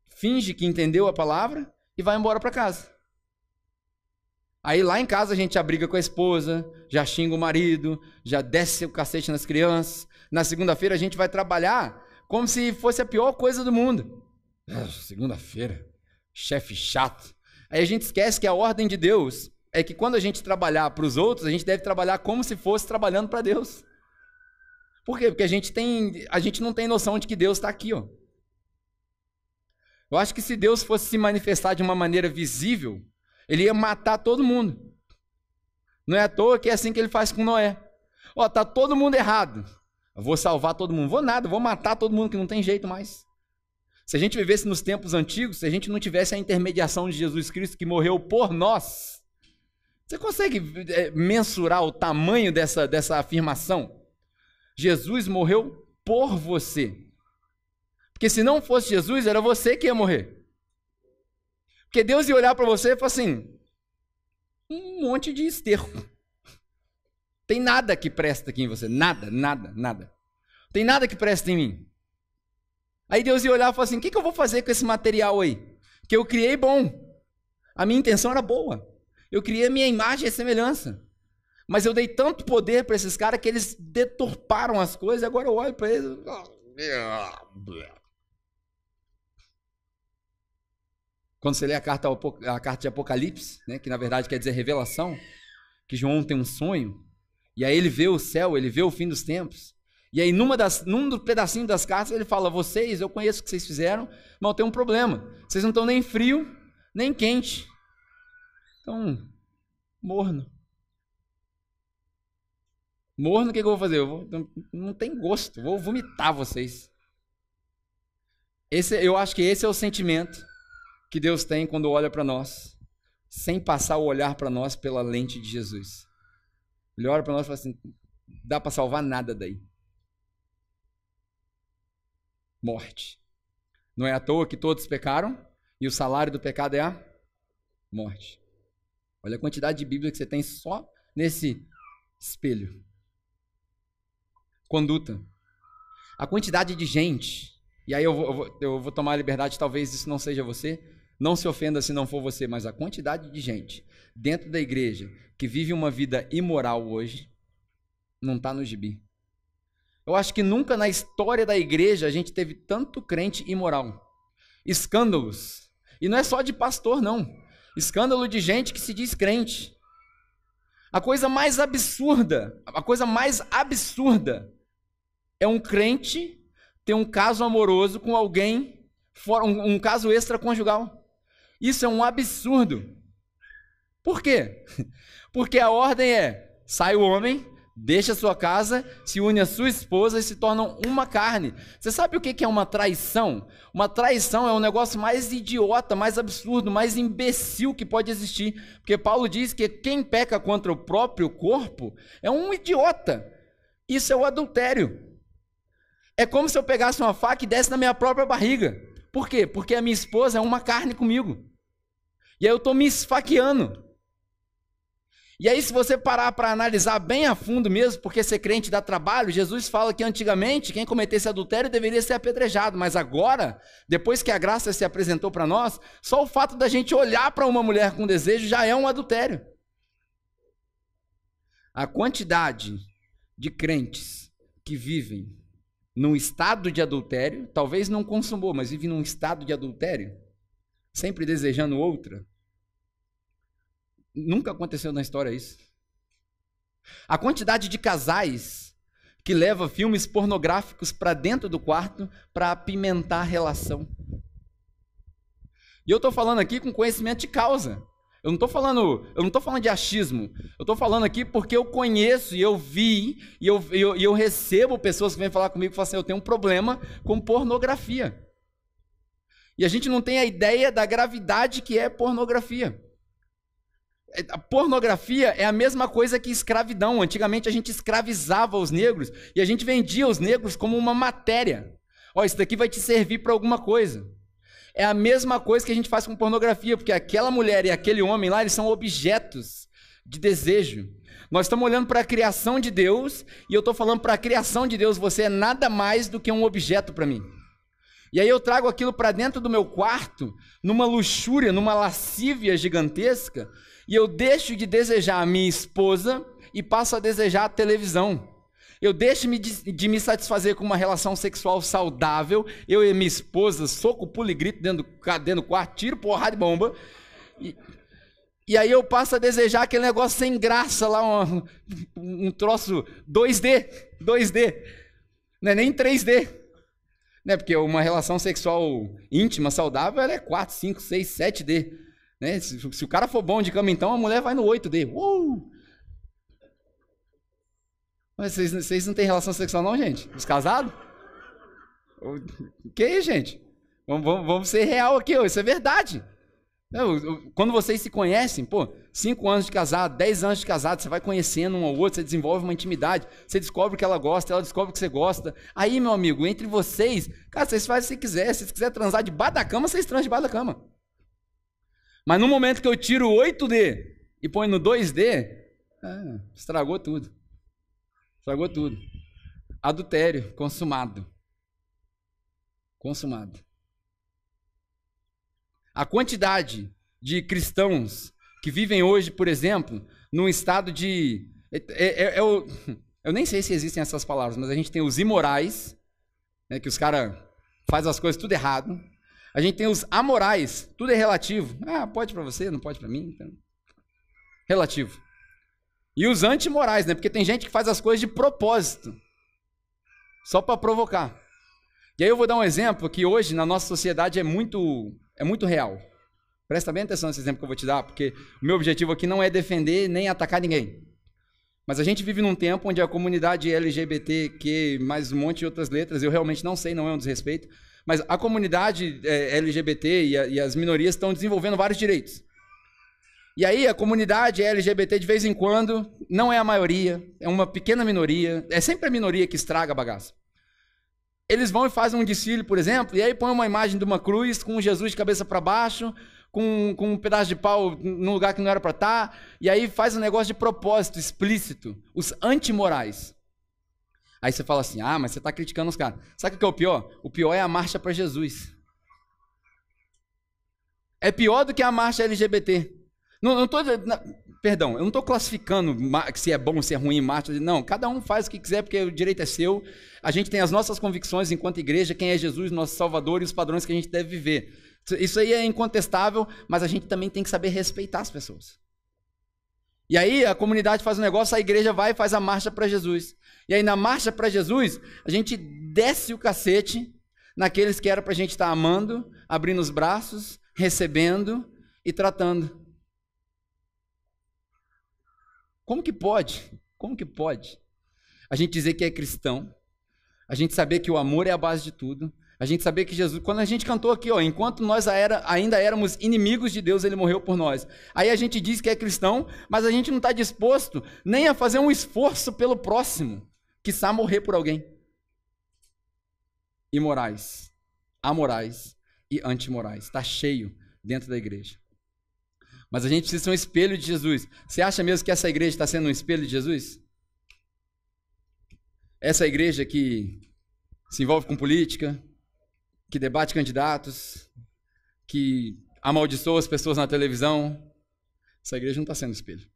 [0.10, 2.99] finge que entendeu a palavra e vai embora para casa.
[4.64, 8.00] Aí lá em casa a gente já briga com a esposa, já xinga o marido,
[8.24, 10.08] já desce o cacete nas crianças.
[10.32, 14.24] Na segunda-feira a gente vai trabalhar como se fosse a pior coisa do mundo.
[14.70, 15.88] Ah, segunda-feira,
[16.34, 17.34] chefe chato.
[17.70, 20.90] Aí a gente esquece que a ordem de Deus é que quando a gente trabalhar
[20.92, 23.84] para os outros, a gente deve trabalhar como se fosse trabalhando para Deus.
[25.06, 25.30] Por quê?
[25.30, 27.94] Porque a gente, tem, a gente não tem noção de que Deus está aqui.
[27.94, 28.08] Ó.
[30.12, 33.02] Eu acho que se Deus fosse se manifestar de uma maneira visível,
[33.50, 34.80] ele ia matar todo mundo.
[36.08, 37.78] Não é à toa que é assim que ele faz com Noé.
[38.36, 39.66] Ó, tá todo mundo errado.
[40.16, 41.10] Eu vou salvar todo mundo.
[41.10, 43.26] Vou nada, vou matar todo mundo que não tem jeito mais.
[44.06, 47.18] Se a gente vivesse nos tempos antigos, se a gente não tivesse a intermediação de
[47.18, 49.22] Jesus Cristo que morreu por nós,
[50.06, 54.04] você consegue é, mensurar o tamanho dessa, dessa afirmação?
[54.76, 57.06] Jesus morreu por você.
[58.14, 60.39] Porque se não fosse Jesus, era você que ia morrer.
[61.90, 63.60] Porque Deus ia olhar para você e falar assim:
[64.70, 65.90] um monte de esterco.
[67.48, 68.88] Tem nada que presta aqui em você.
[68.88, 70.14] Nada, nada, nada.
[70.72, 71.90] Tem nada que presta em mim.
[73.10, 74.86] Aí Deus ia olhar e falar assim: o que, que eu vou fazer com esse
[74.86, 75.60] material aí?
[76.08, 76.94] Que eu criei bom.
[77.74, 78.88] A minha intenção era boa.
[79.32, 81.04] Eu criei a minha imagem e semelhança.
[81.68, 85.56] Mas eu dei tanto poder para esses caras que eles deturparam as coisas agora eu
[85.56, 86.18] olho para eles.
[91.40, 94.52] Quando você lê a carta, a carta de Apocalipse, né, que na verdade quer dizer
[94.52, 95.18] revelação,
[95.88, 97.02] que João tem um sonho,
[97.56, 99.74] e aí ele vê o céu, ele vê o fim dos tempos.
[100.12, 103.50] E aí, numa das, num pedacinho das cartas, ele fala: Vocês, eu conheço o que
[103.50, 105.24] vocês fizeram, mas tem um problema.
[105.48, 106.48] Vocês não estão nem frio,
[106.96, 107.68] nem quente.
[108.82, 109.30] Então,
[110.02, 110.50] morno.
[113.16, 113.98] Morno, o que, que eu vou fazer?
[113.98, 114.30] Eu vou,
[114.72, 116.90] não tem gosto, vou vomitar vocês.
[118.72, 120.44] Esse, eu acho que esse é o sentimento
[121.10, 122.78] que Deus tem quando olha para nós,
[123.30, 126.08] sem passar o olhar para nós pela lente de Jesus.
[126.98, 127.80] Ele olha para nós e fala assim:
[128.44, 129.62] dá para salvar nada daí.
[132.62, 133.20] Morte.
[133.96, 135.38] Não é à toa que todos pecaram
[135.80, 137.06] e o salário do pecado é a
[137.92, 138.40] morte.
[139.24, 141.68] Olha a quantidade de Bíblia que você tem só nesse
[142.20, 142.84] espelho.
[144.68, 145.22] Conduta.
[146.18, 149.58] A quantidade de gente, e aí eu vou, eu vou, eu vou tomar a liberdade,
[149.58, 150.84] talvez isso não seja você,
[151.20, 155.12] não se ofenda se não for você, mas a quantidade de gente dentro da igreja
[155.38, 157.30] que vive uma vida imoral hoje
[158.22, 159.02] não está no gibi.
[160.06, 164.06] Eu acho que nunca na história da igreja a gente teve tanto crente imoral.
[164.66, 165.70] Escândalos.
[166.02, 167.32] E não é só de pastor, não.
[167.78, 169.76] Escândalo de gente que se diz crente.
[170.92, 174.52] A coisa mais absurda, a coisa mais absurda
[175.40, 176.44] é um crente
[176.84, 178.90] ter um caso amoroso com alguém,
[179.28, 181.00] um, um caso extraconjugal.
[181.60, 182.96] Isso é um absurdo.
[184.04, 184.66] Por quê?
[185.34, 187.46] Porque a ordem é: sai o homem,
[187.76, 191.54] deixa sua casa, se une à sua esposa e se tornam uma carne.
[191.80, 193.48] Você sabe o que é uma traição?
[193.74, 198.54] Uma traição é o negócio mais idiota, mais absurdo, mais imbecil que pode existir.
[198.80, 203.26] Porque Paulo diz que quem peca contra o próprio corpo é um idiota.
[203.88, 205.08] Isso é o adultério.
[206.18, 208.89] É como se eu pegasse uma faca e desse na minha própria barriga.
[209.12, 209.48] Por quê?
[209.48, 211.46] Porque a minha esposa é uma carne comigo.
[212.40, 213.90] E aí eu estou me esfaqueando.
[215.42, 218.82] E aí, se você parar para analisar bem a fundo mesmo, porque ser crente dá
[218.82, 224.32] trabalho, Jesus fala que antigamente quem cometesse adultério deveria ser apedrejado, mas agora, depois que
[224.32, 227.96] a graça se apresentou para nós, só o fato da gente olhar para uma mulher
[227.96, 229.42] com desejo já é um adultério.
[231.74, 232.78] A quantidade
[233.38, 234.30] de crentes
[234.66, 235.39] que vivem
[235.96, 240.16] num estado de adultério, talvez não consumou, mas vive num estado de adultério,
[240.94, 242.26] sempre desejando outra,
[244.14, 245.58] Nunca aconteceu na história isso.
[247.08, 248.76] A quantidade de casais
[249.24, 253.88] que leva filmes pornográficos para dentro do quarto para apimentar a relação.
[255.86, 257.82] E eu estou falando aqui com conhecimento de causa.
[258.24, 260.32] Eu não estou falando, eu não tô falando de achismo.
[260.58, 264.78] Eu estou falando aqui porque eu conheço e eu vi e eu, eu, eu recebo
[264.78, 268.18] pessoas que vêm falar comigo e falam assim: eu tenho um problema com pornografia.
[269.58, 272.82] E a gente não tem a ideia da gravidade que é pornografia.
[274.16, 277.02] É, a pornografia é a mesma coisa que escravidão.
[277.02, 281.74] Antigamente a gente escravizava os negros e a gente vendia os negros como uma matéria.
[282.16, 284.06] Ó, isso daqui vai te servir para alguma coisa.
[284.76, 288.02] É a mesma coisa que a gente faz com pornografia, porque aquela mulher e aquele
[288.02, 289.68] homem lá, eles são objetos
[290.06, 290.88] de desejo.
[291.32, 294.68] Nós estamos olhando para a criação de Deus e eu estou falando para a criação
[294.68, 297.22] de Deus, você é nada mais do que um objeto para mim.
[298.12, 303.48] E aí eu trago aquilo para dentro do meu quarto, numa luxúria, numa lascívia gigantesca,
[303.88, 308.39] e eu deixo de desejar a minha esposa e passo a desejar a televisão.
[308.82, 313.68] Eu deixo de, de me satisfazer com uma relação sexual saudável, eu e minha esposa,
[313.68, 316.74] soco, pulo e grito dentro do, dentro do quarto, tiro porrada de bomba.
[317.42, 317.56] E,
[318.48, 321.44] e aí eu passo a desejar aquele negócio sem graça lá, um,
[321.98, 323.70] um troço 2D,
[324.02, 324.56] 2D,
[325.42, 326.30] não é nem 3D.
[327.26, 327.36] Né?
[327.36, 331.72] Porque uma relação sexual íntima, saudável, ela é 4, 5, 6, 7D.
[332.20, 332.40] Né?
[332.40, 334.90] Se, se, o cara for bom de cama, então a mulher vai no 8D.
[334.92, 335.59] Uh!
[338.20, 340.10] Mas vocês, vocês não têm relação sexual, não, gente?
[340.14, 340.74] Os casados?
[342.76, 343.42] Que é, gente?
[343.88, 345.24] Vamos, vamos, vamos, ser real aqui, ó.
[345.24, 346.04] isso é verdade.
[347.34, 351.00] Quando vocês se conhecem, pô, 5 anos de casado, 10 anos de casado, você vai
[351.00, 354.74] conhecendo um ao outro, você desenvolve uma intimidade, você descobre que ela gosta, ela descobre
[354.74, 355.34] que você gosta.
[355.56, 358.34] Aí, meu amigo, entre vocês, cara, vocês fazem o que quiser.
[358.34, 360.62] Se você quiser transar debaixo da cama, vocês transam debaixo da cama.
[362.06, 365.38] Mas no momento que eu tiro o 8D e ponho no 2D,
[365.82, 367.18] ah, estragou tudo.
[368.30, 368.78] Estragou tudo.
[369.60, 371.04] Adultério, consumado.
[372.78, 373.40] Consumado.
[375.74, 378.14] A quantidade de cristãos
[378.44, 381.28] que vivem hoje, por exemplo, num estado de.
[381.52, 382.48] É, é, é, eu,
[383.04, 385.76] eu nem sei se existem essas palavras, mas a gente tem os imorais,
[386.48, 387.18] né, que os caras
[387.68, 388.80] fazem as coisas tudo errado.
[389.34, 391.58] A gente tem os amorais, tudo é relativo.
[391.66, 393.10] Ah, pode para você, não pode para mim.
[393.12, 393.32] Então...
[394.48, 395.02] Relativo.
[396.00, 396.96] E os antimorais, né?
[396.96, 398.96] Porque tem gente que faz as coisas de propósito,
[400.24, 401.14] só para provocar.
[402.00, 405.26] E aí eu vou dar um exemplo que hoje na nossa sociedade é muito, é
[405.26, 405.78] muito real.
[406.48, 409.06] Presta bem atenção nesse exemplo que eu vou te dar, porque o meu objetivo aqui
[409.06, 410.88] não é defender nem atacar ninguém.
[411.68, 415.70] Mas a gente vive num tempo onde a comunidade LGBTQ, mais um monte de outras
[415.70, 417.50] letras, eu realmente não sei, não é um desrespeito,
[417.86, 422.24] mas a comunidade é, LGBT e as minorias estão desenvolvendo vários direitos.
[423.40, 427.48] E aí a comunidade LGBT de vez em quando não é a maioria, é uma
[427.48, 430.12] pequena minoria, é sempre a minoria que estraga a bagaça.
[431.30, 433.98] Eles vão e fazem um desfile, por exemplo, e aí põem uma imagem de uma
[433.98, 435.96] cruz com Jesus de cabeça para baixo,
[436.30, 439.50] com, com um pedaço de pau no lugar que não era para estar, tá, e
[439.50, 443.16] aí faz um negócio de propósito explícito, os antimorais.
[444.22, 445.98] Aí você fala assim: ah, mas você está criticando os caras.
[446.18, 446.92] Sabe o que é o pior?
[447.02, 448.54] O pior é a marcha para Jesus.
[451.00, 452.79] É pior do que a marcha LGBT.
[453.22, 453.58] Não, não tô,
[454.42, 455.76] perdão, eu não estou classificando
[456.16, 457.02] se é bom, se é ruim.
[457.42, 459.64] Não, cada um faz o que quiser, porque o direito é seu.
[460.02, 463.34] A gente tem as nossas convicções enquanto igreja, quem é Jesus, nosso Salvador e os
[463.34, 464.54] padrões que a gente deve viver.
[464.98, 468.58] Isso aí é incontestável, mas a gente também tem que saber respeitar as pessoas.
[469.90, 472.68] E aí a comunidade faz um negócio, a igreja vai e faz a marcha para
[472.68, 473.16] Jesus.
[473.48, 476.94] E aí na marcha para Jesus, a gente desce o cacete
[477.36, 481.46] naqueles que era para a gente estar tá amando, abrindo os braços, recebendo
[481.84, 482.69] e tratando.
[485.70, 486.52] Como que pode?
[486.80, 487.60] Como que pode?
[488.28, 489.54] A gente dizer que é cristão,
[490.28, 492.96] a gente saber que o amor é a base de tudo, a gente sabia que
[492.96, 496.84] Jesus, quando a gente cantou aqui, ó, enquanto nós era, ainda éramos inimigos de Deus,
[496.84, 497.68] ele morreu por nós.
[497.94, 501.36] Aí a gente diz que é cristão, mas a gente não está disposto nem a
[501.36, 503.22] fazer um esforço pelo próximo,
[503.62, 504.66] que quiçá morrer por alguém.
[506.74, 507.54] Imorais,
[508.02, 508.76] amorais
[509.12, 509.84] e antimorais.
[509.84, 510.52] Está cheio
[510.84, 511.60] dentro da igreja.
[512.72, 514.28] Mas a gente precisa ser um espelho de Jesus.
[514.48, 516.80] Você acha mesmo que essa igreja está sendo um espelho de Jesus?
[519.02, 520.22] Essa igreja que
[520.90, 522.02] se envolve com política,
[522.92, 524.30] que debate candidatos,
[525.08, 527.72] que amaldiçoa as pessoas na televisão,
[528.44, 529.50] essa igreja não está sendo espelho.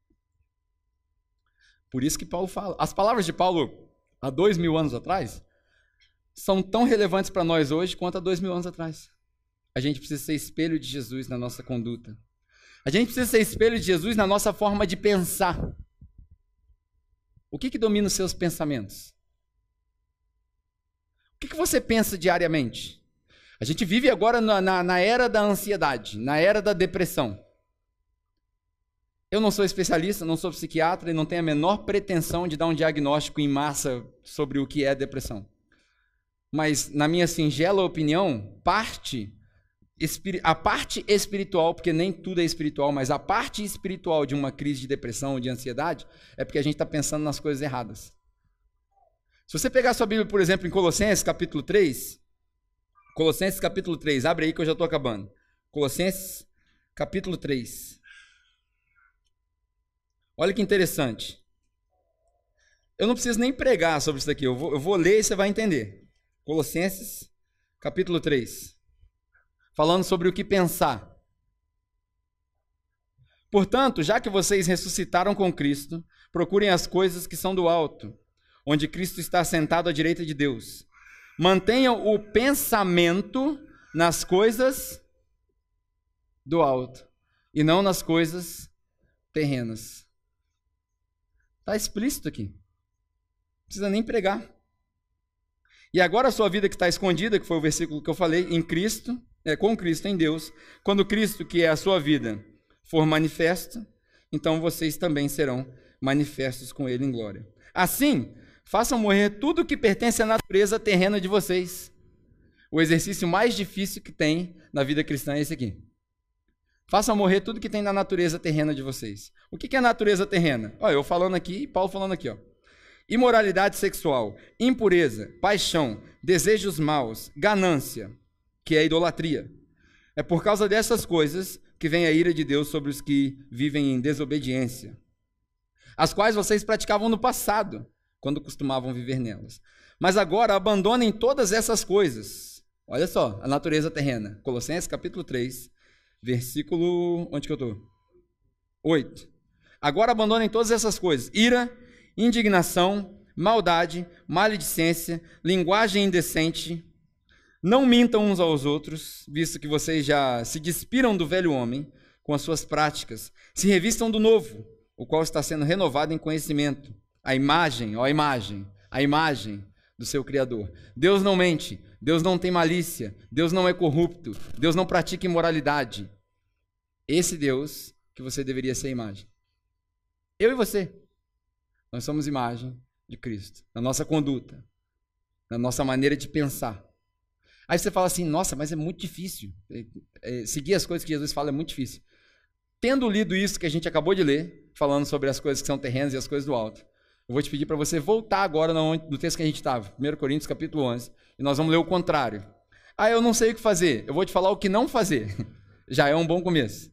[1.92, 2.76] Por isso que Paulo fala.
[2.80, 5.44] As palavras de Paulo há dois mil anos atrás
[6.34, 9.12] são tão relevantes para nós hoje quanto há dois mil anos atrás.
[9.76, 12.18] A gente precisa ser espelho de Jesus na nossa conduta.
[12.86, 15.74] A gente precisa ser espelho de Jesus na nossa forma de pensar.
[17.50, 19.14] O que, que domina os seus pensamentos?
[21.36, 23.02] O que, que você pensa diariamente?
[23.60, 27.42] A gente vive agora na, na, na era da ansiedade, na era da depressão.
[29.32, 32.68] Eu não sou especialista, não sou psiquiatra e não tenho a menor pretensão de dar
[32.68, 35.48] um diagnóstico em massa sobre o que é depressão.
[36.52, 39.34] Mas, na minha singela opinião, parte
[40.42, 44.82] a parte espiritual, porque nem tudo é espiritual, mas a parte espiritual de uma crise
[44.82, 48.12] de depressão ou de ansiedade é porque a gente está pensando nas coisas erradas.
[49.46, 52.20] Se você pegar sua Bíblia, por exemplo, em Colossenses capítulo 3,
[53.16, 55.32] Colossenses capítulo 3, abre aí que eu já estou acabando.
[55.72, 56.46] Colossenses
[56.96, 58.00] capítulo 3.
[60.36, 61.40] Olha que interessante.
[62.98, 65.36] Eu não preciso nem pregar sobre isso daqui, eu vou, eu vou ler e você
[65.36, 66.08] vai entender.
[66.44, 67.30] Colossenses
[67.80, 68.73] capítulo 3
[69.74, 71.12] falando sobre o que pensar.
[73.52, 78.18] Portanto, já que vocês ressuscitaram com Cristo, procurem as coisas que são do alto,
[78.66, 80.88] onde Cristo está sentado à direita de Deus.
[81.38, 83.60] Mantenham o pensamento
[83.94, 85.00] nas coisas
[86.46, 87.08] do alto
[87.54, 88.70] e não nas coisas
[89.32, 90.08] terrenas.
[91.60, 92.46] Está explícito aqui.
[92.46, 94.50] Não precisa nem pregar.
[95.94, 98.48] E agora a sua vida que está escondida, que foi o versículo que eu falei,
[98.50, 100.52] em Cristo, é, com Cristo em Deus,
[100.84, 102.44] quando Cristo, que é a sua vida,
[102.84, 103.86] for manifesto,
[104.32, 105.68] então vocês também serão
[106.00, 107.48] manifestos com Ele em glória.
[107.74, 108.34] Assim,
[108.66, 111.92] façam morrer tudo que pertence à natureza terrena de vocês.
[112.72, 115.78] O exercício mais difícil que tem na vida cristã é esse aqui.
[116.88, 119.32] Façam morrer tudo que tem na natureza terrena de vocês.
[119.52, 120.76] O que é natureza terrena?
[120.80, 122.30] Olha, eu falando aqui e Paulo falando aqui.
[122.30, 122.38] Ó.
[123.08, 128.12] Imoralidade sexual, impureza, paixão, desejos maus, ganância,
[128.64, 129.52] que é a idolatria.
[130.16, 133.92] É por causa dessas coisas que vem a ira de Deus sobre os que vivem
[133.92, 134.98] em desobediência,
[135.98, 137.86] as quais vocês praticavam no passado,
[138.20, 139.60] quando costumavam viver nelas.
[140.00, 142.64] Mas agora abandonem todas essas coisas.
[142.88, 144.40] Olha só, a natureza terrena.
[144.44, 145.70] Colossenses capítulo 3,
[146.22, 147.28] versículo.
[147.32, 147.82] Onde que eu estou?
[148.82, 149.28] 8.
[149.82, 151.72] Agora abandonem todas essas coisas: ira,
[152.16, 156.84] indignação, maldade, maledicência, linguagem indecente
[157.64, 161.90] não mintam uns aos outros, visto que vocês já se despiram do velho homem
[162.22, 163.32] com as suas práticas.
[163.56, 166.94] Se revistam do novo, o qual está sendo renovado em conhecimento.
[167.24, 169.66] A imagem, ó, a imagem, a imagem
[169.98, 170.70] do seu Criador.
[170.94, 176.12] Deus não mente, Deus não tem malícia, Deus não é corrupto, Deus não pratica imoralidade.
[177.08, 179.26] Esse Deus que você deveria ser a imagem.
[180.38, 180.94] Eu e você,
[181.90, 184.62] nós somos imagem de Cristo, na nossa conduta,
[185.50, 186.93] na nossa maneira de pensar.
[187.68, 189.52] Aí você fala assim, nossa, mas é muito difícil.
[189.72, 189.86] É,
[190.22, 192.02] é, seguir as coisas que Jesus fala é muito difícil.
[192.82, 195.78] Tendo lido isso que a gente acabou de ler, falando sobre as coisas que são
[195.78, 196.82] terrenas e as coisas do alto,
[197.28, 200.18] eu vou te pedir para você voltar agora no, texto que a gente estava, 1
[200.18, 202.46] Coríntios capítulo 11, e nós vamos ler o contrário.
[202.98, 204.04] Ah, eu não sei o que fazer.
[204.06, 205.36] Eu vou te falar o que não fazer.
[205.88, 206.92] Já é um bom começo.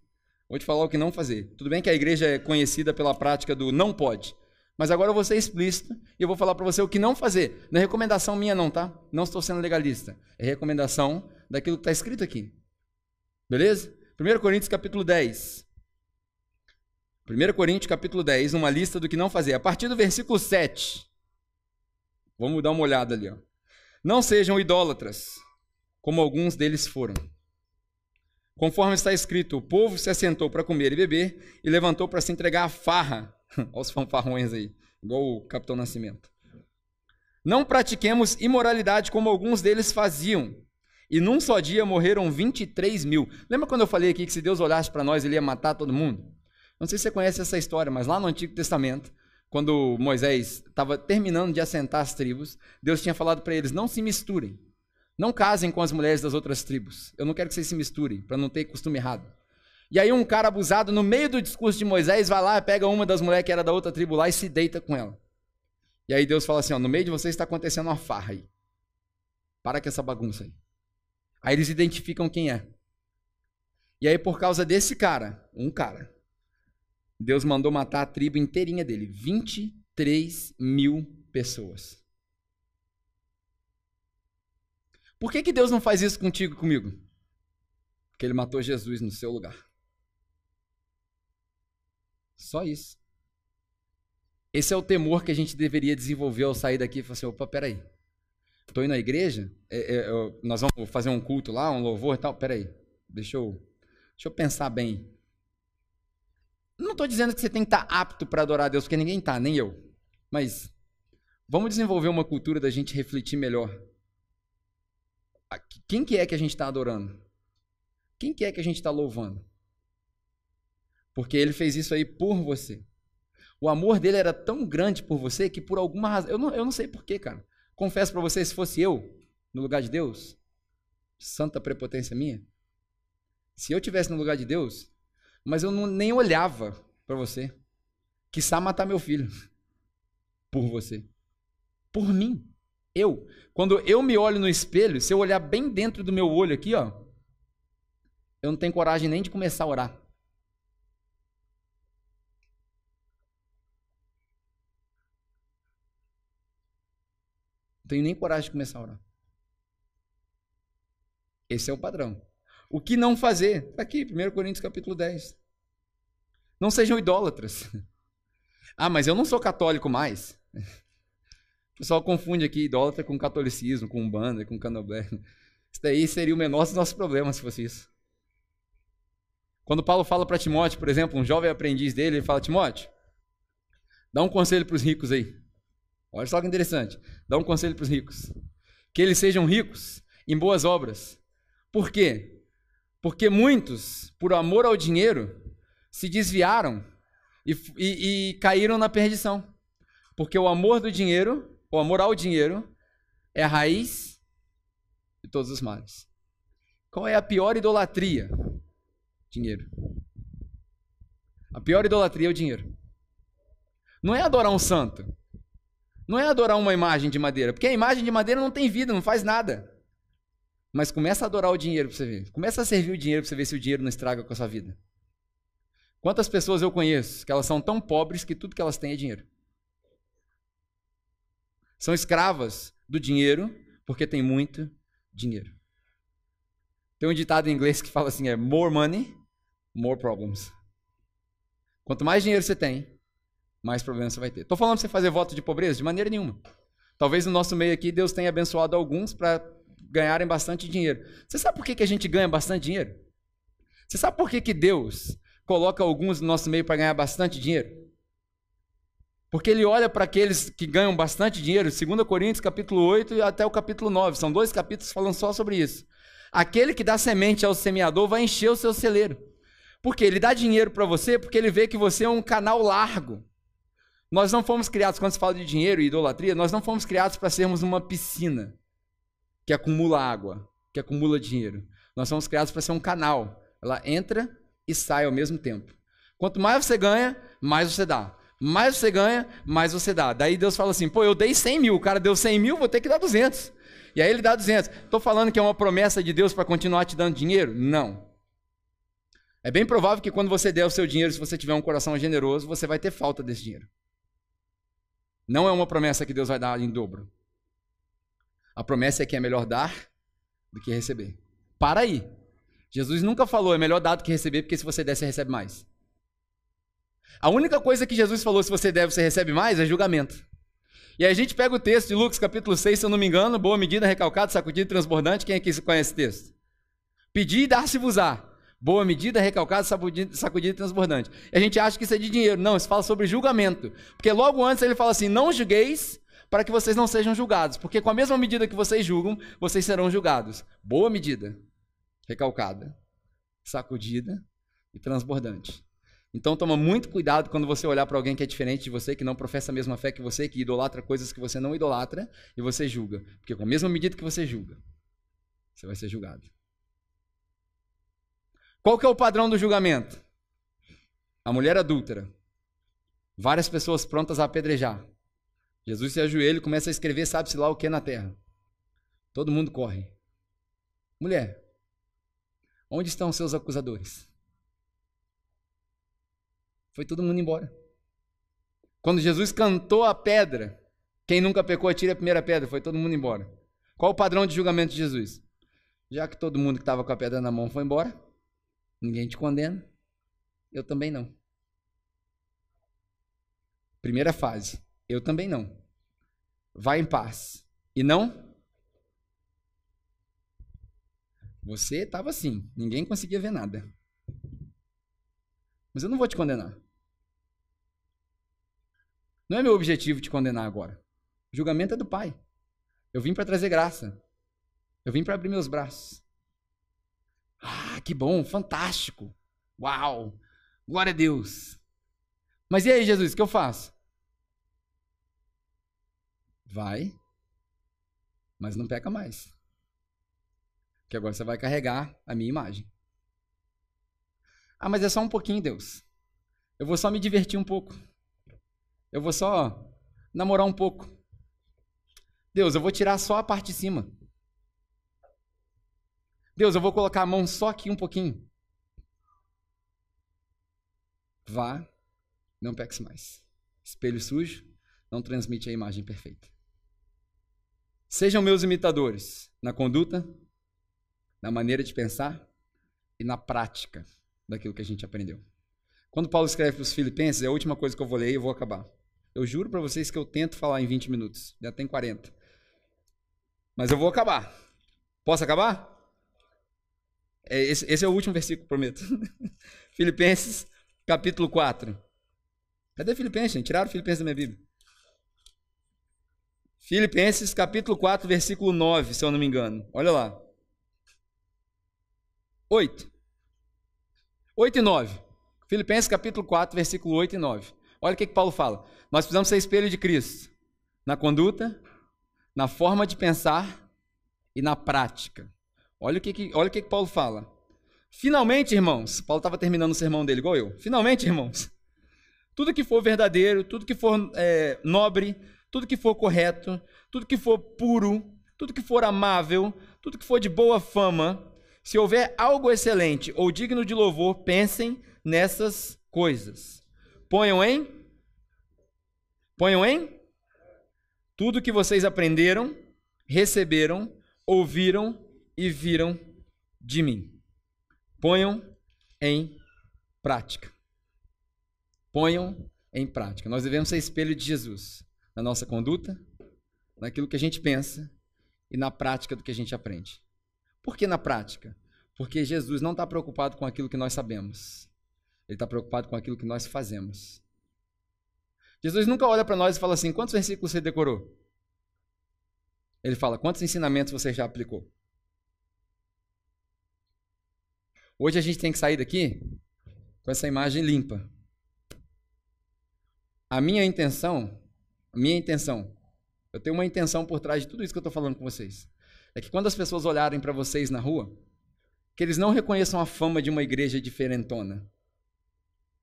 [0.48, 1.52] Vou te falar o que não fazer.
[1.58, 4.34] Tudo bem que a igreja é conhecida pela prática do não pode.
[4.80, 7.14] Mas agora eu vou ser explícito e eu vou falar para você o que não
[7.14, 7.68] fazer.
[7.70, 8.90] Não é recomendação minha não, tá?
[9.12, 10.18] Não estou sendo legalista.
[10.38, 12.50] É recomendação daquilo que está escrito aqui.
[13.46, 13.94] Beleza?
[14.18, 15.66] 1 Coríntios capítulo 10.
[17.28, 19.52] 1 Coríntios capítulo 10, uma lista do que não fazer.
[19.52, 21.06] A partir do versículo 7.
[22.38, 23.28] Vamos dar uma olhada ali.
[23.28, 23.36] Ó.
[24.02, 25.34] Não sejam idólatras,
[26.00, 27.12] como alguns deles foram.
[28.56, 32.32] Conforme está escrito, o povo se assentou para comer e beber e levantou para se
[32.32, 36.30] entregar à farra Olha os fanfarrões aí, igual o Capitão Nascimento.
[37.44, 40.54] Não pratiquemos imoralidade como alguns deles faziam.
[41.10, 43.28] E num só dia morreram 23 mil.
[43.48, 45.92] Lembra quando eu falei aqui que se Deus olhasse para nós, ele ia matar todo
[45.92, 46.24] mundo?
[46.78, 49.12] Não sei se você conhece essa história, mas lá no Antigo Testamento,
[49.48, 54.00] quando Moisés estava terminando de assentar as tribos, Deus tinha falado para eles: não se
[54.00, 54.58] misturem.
[55.18, 57.12] Não casem com as mulheres das outras tribos.
[57.18, 59.30] Eu não quero que vocês se misturem, para não ter costume errado.
[59.90, 63.04] E aí um cara abusado, no meio do discurso de Moisés, vai lá, pega uma
[63.04, 65.20] das mulheres que era da outra tribo lá e se deita com ela.
[66.08, 68.48] E aí Deus fala assim, ó, no meio de vocês está acontecendo uma farra aí.
[69.62, 70.54] Para com essa bagunça aí.
[71.42, 72.66] Aí eles identificam quem é.
[74.00, 76.14] E aí, por causa desse cara, um cara,
[77.18, 82.02] Deus mandou matar a tribo inteirinha dele 23 mil pessoas.
[85.18, 86.98] Por que, que Deus não faz isso contigo e comigo?
[88.10, 89.69] Porque ele matou Jesus no seu lugar.
[92.40, 92.96] Só isso.
[94.50, 97.26] Esse é o temor que a gente deveria desenvolver ao sair daqui e falar assim:
[97.26, 97.80] opa, peraí.
[98.66, 100.06] Estou indo à igreja, é, é,
[100.44, 102.34] nós vamos fazer um culto lá, um louvor e tal.
[102.34, 102.72] Peraí,
[103.08, 103.60] deixa eu,
[104.16, 105.12] deixa eu pensar bem.
[106.78, 108.96] Não estou dizendo que você tem que estar tá apto para adorar a Deus, porque
[108.96, 109.92] ninguém está, nem eu.
[110.30, 110.72] Mas
[111.48, 113.76] vamos desenvolver uma cultura da gente refletir melhor.
[115.86, 117.20] Quem que é que a gente está adorando?
[118.18, 119.44] Quem que é que a gente está louvando?
[121.14, 122.84] Porque ele fez isso aí por você.
[123.60, 126.30] O amor dele era tão grande por você que por alguma razão.
[126.30, 127.44] Eu não, eu não sei porquê, cara.
[127.74, 129.18] Confesso para você, se fosse eu,
[129.52, 130.38] no lugar de Deus,
[131.18, 132.42] santa prepotência minha,
[133.56, 134.90] se eu tivesse no lugar de Deus,
[135.44, 136.72] mas eu não, nem olhava
[137.06, 137.54] para você,
[138.30, 139.30] quiçá matar meu filho
[140.50, 141.04] por você.
[141.92, 142.46] Por mim.
[142.94, 143.26] Eu.
[143.52, 146.74] Quando eu me olho no espelho, se eu olhar bem dentro do meu olho aqui,
[146.74, 146.92] ó,
[148.42, 150.00] eu não tenho coragem nem de começar a orar.
[157.79, 159.00] Não tenho nem coragem de começar a orar.
[161.48, 162.20] Esse é o padrão.
[162.68, 163.70] O que não fazer?
[163.70, 165.36] Está aqui, 1 Coríntios capítulo 10.
[166.58, 167.68] Não sejam idólatras.
[168.76, 170.38] Ah, mas eu não sou católico mais.
[171.74, 175.08] O pessoal confunde aqui idólatra com catolicismo, com banda, com candomblé.
[175.72, 177.90] Isso daí seria o menor dos nossos problemas se fosse isso.
[179.64, 182.88] Quando Paulo fala para Timóteo, por exemplo, um jovem aprendiz dele, ele fala: Timóteo,
[184.12, 185.40] dá um conselho para os ricos aí.
[186.12, 186.98] Olha só que interessante.
[187.28, 188.32] Dá um conselho para os ricos.
[188.92, 191.18] Que eles sejam ricos em boas obras.
[191.72, 192.42] Por quê?
[193.00, 195.40] Porque muitos, por amor ao dinheiro,
[195.90, 196.84] se desviaram
[197.46, 199.54] e, e, e caíram na perdição.
[200.16, 202.68] Porque o amor do dinheiro, o amor ao dinheiro,
[203.34, 204.20] é a raiz
[205.22, 206.08] de todos os males.
[206.90, 208.28] Qual é a pior idolatria?
[209.30, 209.64] Dinheiro.
[211.54, 212.76] A pior idolatria é o dinheiro.
[214.02, 215.04] Não é adorar um santo.
[216.10, 217.52] Não é adorar uma imagem de madeira.
[217.52, 219.72] Porque a imagem de madeira não tem vida, não faz nada.
[220.72, 222.30] Mas começa a adorar o dinheiro para você ver.
[222.32, 224.34] Começa a servir o dinheiro para você ver se o dinheiro não estraga com a
[224.34, 224.76] sua vida.
[226.00, 228.96] Quantas pessoas eu conheço que elas são tão pobres que tudo que elas têm é
[228.96, 229.24] dinheiro?
[231.78, 233.48] São escravas do dinheiro
[233.86, 234.68] porque tem muito
[235.12, 235.54] dinheiro.
[236.98, 239.16] Tem um ditado em inglês que fala assim: é more money,
[239.72, 240.52] more problems.
[241.84, 242.98] Quanto mais dinheiro você tem,
[243.62, 244.40] mais problemas você vai ter.
[244.40, 245.78] Estou falando para você fazer voto de pobreza?
[245.78, 246.38] De maneira nenhuma.
[246.98, 249.44] Talvez no nosso meio aqui Deus tenha abençoado alguns para
[249.90, 251.04] ganharem bastante dinheiro.
[251.28, 252.94] Você sabe por que, que a gente ganha bastante dinheiro?
[253.88, 257.68] Você sabe por que, que Deus coloca alguns no nosso meio para ganhar bastante dinheiro?
[259.30, 263.46] Porque ele olha para aqueles que ganham bastante dinheiro, 2 Coríntios capítulo 8 e até
[263.46, 265.86] o capítulo 9, são dois capítulos falando só sobre isso.
[266.32, 269.16] Aquele que dá semente ao semeador vai encher o seu celeiro.
[269.82, 273.24] Porque ele dá dinheiro para você porque ele vê que você é um canal largo.
[274.10, 277.16] Nós não fomos criados, quando se fala de dinheiro e idolatria, nós não fomos criados
[277.16, 278.54] para sermos uma piscina
[279.46, 281.62] que acumula água, que acumula dinheiro.
[281.96, 283.40] Nós fomos criados para ser um canal.
[283.62, 284.28] Ela entra
[284.66, 285.72] e sai ao mesmo tempo.
[286.18, 288.16] Quanto mais você ganha, mais você dá.
[288.40, 290.12] Mais você ganha, mais você dá.
[290.12, 292.68] Daí Deus fala assim: pô, eu dei 100 mil, o cara deu 100 mil, vou
[292.68, 293.52] ter que dar 200.
[293.94, 294.70] E aí ele dá 200.
[294.70, 297.54] Estou falando que é uma promessa de Deus para continuar te dando dinheiro?
[297.54, 298.08] Não.
[299.42, 301.98] É bem provável que quando você der o seu dinheiro, se você tiver um coração
[301.98, 303.66] generoso, você vai ter falta desse dinheiro.
[305.30, 307.08] Não é uma promessa que Deus vai dar em dobro.
[308.52, 309.72] A promessa é que é melhor dar
[310.52, 311.16] do que receber.
[311.56, 312.04] Para aí.
[312.68, 315.30] Jesus nunca falou é melhor dar do que receber, porque se você der, você recebe
[315.30, 315.64] mais.
[317.20, 320.20] A única coisa que Jesus falou, se você deve, você recebe mais, é julgamento.
[320.98, 323.38] E a gente pega o texto de Lucas capítulo 6, se eu não me engano,
[323.38, 325.24] boa medida, recalcado, sacudido, transbordante.
[325.24, 326.34] Quem aqui conhece esse texto?
[327.12, 328.29] Pedir e dar-se-vos-á.
[328.60, 331.10] Boa medida, recalcado, sacudido, sacudido e transbordante.
[331.32, 332.40] E a gente acha que isso é de dinheiro.
[332.40, 333.72] Não, isso fala sobre julgamento.
[333.96, 335.98] Porque logo antes ele fala assim: não julgueis
[336.28, 337.56] para que vocês não sejam julgados.
[337.56, 340.44] Porque com a mesma medida que vocês julgam, vocês serão julgados.
[340.62, 341.38] Boa medida,
[342.06, 342.76] recalcada,
[343.42, 344.22] sacudida
[344.74, 345.64] e transbordante.
[346.12, 349.04] Então toma muito cuidado quando você olhar para alguém que é diferente de você, que
[349.04, 352.42] não professa a mesma fé que você, que idolatra coisas que você não idolatra, e
[352.42, 353.02] você julga.
[353.20, 354.58] Porque com a mesma medida que você julga,
[355.54, 356.28] você vai ser julgado.
[358.62, 360.02] Qual que é o padrão do julgamento?
[361.24, 362.08] A mulher adúltera.
[363.16, 364.84] Várias pessoas prontas a apedrejar.
[365.66, 368.14] Jesus se ajoelha e começa a escrever sabe-se lá o que na terra.
[369.12, 369.86] Todo mundo corre.
[370.98, 371.40] Mulher,
[372.70, 374.08] Onde estão seus acusadores?
[376.72, 377.52] Foi todo mundo embora.
[378.80, 380.58] Quando Jesus cantou a pedra,
[381.04, 383.28] quem nunca pecou, atire a primeira pedra, foi todo mundo embora.
[383.76, 385.20] Qual o padrão de julgamento de Jesus?
[385.90, 387.92] Já que todo mundo que estava com a pedra na mão foi embora,
[388.80, 389.64] ninguém te condena,
[390.52, 391.14] eu também não.
[393.80, 395.58] Primeira fase, eu também não.
[396.54, 397.46] Vai em paz.
[397.74, 398.28] E não?
[401.42, 403.64] Você estava assim, ninguém conseguia ver nada.
[405.72, 406.56] Mas eu não vou te condenar.
[409.28, 410.82] Não é meu objetivo te condenar agora.
[411.32, 412.12] O julgamento é do Pai.
[412.92, 414.02] Eu vim para trazer graça.
[414.84, 415.99] Eu vim para abrir meus braços.
[417.40, 419.14] Ah, que bom, fantástico.
[419.58, 420.18] Uau!
[420.66, 421.58] Glória a Deus.
[422.48, 423.72] Mas e aí, Jesus, o que eu faço?
[426.44, 426.92] Vai,
[428.38, 429.32] mas não peca mais.
[430.88, 432.68] Que agora você vai carregar a minha imagem.
[434.58, 435.84] Ah, mas é só um pouquinho, Deus.
[436.58, 437.74] Eu vou só me divertir um pouco.
[438.90, 439.64] Eu vou só
[440.12, 440.90] namorar um pouco.
[442.34, 443.90] Deus, eu vou tirar só a parte de cima.
[446.40, 448.26] Deus, eu vou colocar a mão só aqui um pouquinho.
[451.28, 451.70] Vá,
[452.40, 453.22] não peques mais.
[453.62, 454.48] Espelho sujo
[454.90, 456.26] não transmite a imagem perfeita.
[457.86, 460.02] Sejam meus imitadores na conduta,
[461.20, 462.26] na maneira de pensar
[462.98, 463.84] e na prática
[464.26, 465.22] daquilo que a gente aprendeu.
[465.90, 468.14] Quando Paulo escreve para os Filipenses, é a última coisa que eu vou ler e
[468.14, 468.66] eu vou acabar.
[469.14, 472.10] Eu juro para vocês que eu tento falar em 20 minutos, já tem 40.
[473.54, 474.34] Mas eu vou acabar.
[475.04, 475.79] Posso acabar?
[477.30, 478.82] É, esse, esse, é o último versículo, prometo.
[479.70, 480.48] Filipenses,
[480.84, 481.80] capítulo 4.
[482.74, 483.46] Cadê Filipenses, gente?
[483.46, 484.38] Tiraram Filipenses da minha Bíblia.
[486.58, 489.64] Filipenses, capítulo 4, versículo 9, se eu não me engano.
[489.72, 490.20] Olha lá.
[492.48, 492.90] 8.
[494.36, 495.00] 8 e 9.
[495.48, 497.52] Filipenses capítulo 4, versículo 8 e 9.
[497.80, 498.64] Olha o que, que Paulo fala.
[498.90, 500.30] Nós precisamos ser espelho de Cristo
[500.84, 501.62] na conduta,
[502.34, 503.70] na forma de pensar
[504.34, 505.32] e na prática.
[505.80, 507.26] Olha o que, que, olha o que, que Paulo fala.
[507.90, 510.54] Finalmente, irmãos, Paulo estava terminando o sermão dele, igual eu.
[510.58, 511.50] Finalmente, irmãos,
[512.34, 515.16] tudo que for verdadeiro, tudo que for é, nobre,
[515.50, 516.60] tudo que for correto,
[516.90, 518.04] tudo que for puro,
[518.36, 521.32] tudo que for amável, tudo que for de boa fama,
[521.64, 526.62] se houver algo excelente ou digno de louvor, pensem nessas coisas.
[527.08, 527.80] Ponham em
[529.40, 529.88] Ponham em
[531.16, 532.54] tudo que vocês aprenderam,
[533.06, 533.90] receberam,
[534.26, 535.98] ouviram e viram
[536.60, 537.20] de mim.
[538.00, 538.56] Ponham
[539.00, 539.38] em
[540.02, 540.52] prática.
[541.92, 543.28] Ponham em prática.
[543.28, 545.98] Nós devemos ser espelho de Jesus na nossa conduta,
[546.76, 547.90] naquilo que a gente pensa
[548.50, 550.02] e na prática do que a gente aprende.
[550.62, 551.56] Por que na prática?
[551.96, 554.68] Porque Jesus não está preocupado com aquilo que nós sabemos.
[555.28, 557.22] Ele está preocupado com aquilo que nós fazemos.
[558.62, 561.16] Jesus nunca olha para nós e fala assim: quantos versículos você decorou?
[562.82, 564.70] Ele fala: quantos ensinamentos você já aplicou?
[568.02, 569.20] Hoje a gente tem que sair daqui
[570.02, 571.06] com essa imagem limpa.
[573.28, 574.40] A minha intenção,
[574.90, 575.76] a minha intenção,
[576.32, 578.66] eu tenho uma intenção por trás de tudo isso que eu estou falando com vocês.
[579.14, 581.14] É que quando as pessoas olharem para vocês na rua,
[581.94, 584.66] que eles não reconheçam a fama de uma igreja diferentona.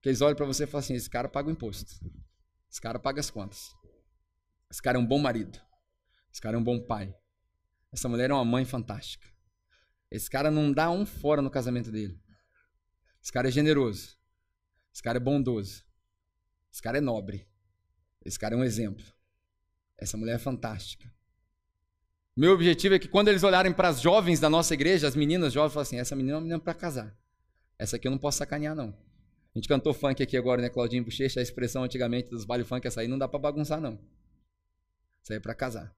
[0.01, 2.03] Que eles olhem para você e falem assim: esse cara paga o imposto.
[2.67, 3.75] Esse cara paga as contas.
[4.71, 5.61] Esse cara é um bom marido.
[6.33, 7.15] Esse cara é um bom pai.
[7.91, 9.36] Essa mulher é uma mãe fantástica.
[10.09, 12.19] Esse cara não dá um fora no casamento dele.
[13.21, 14.17] Esse cara é generoso.
[14.93, 15.83] Esse cara é bondoso.
[16.71, 17.47] Esse cara é nobre.
[18.23, 19.05] Esse cara é um exemplo.
[19.97, 21.11] Essa mulher é fantástica.
[22.35, 25.51] Meu objetivo é que quando eles olharem para as jovens da nossa igreja, as meninas
[25.51, 27.17] jovens, falem assim: essa menina é uma menina para casar.
[27.79, 28.89] Essa aqui eu não posso sacanear, não.
[28.89, 31.39] A gente cantou funk aqui agora, né, Claudinho Bochecha?
[31.39, 33.99] A expressão antigamente dos baile funk, essa aí não dá para bagunçar, não.
[35.23, 35.96] Isso aí é para casar.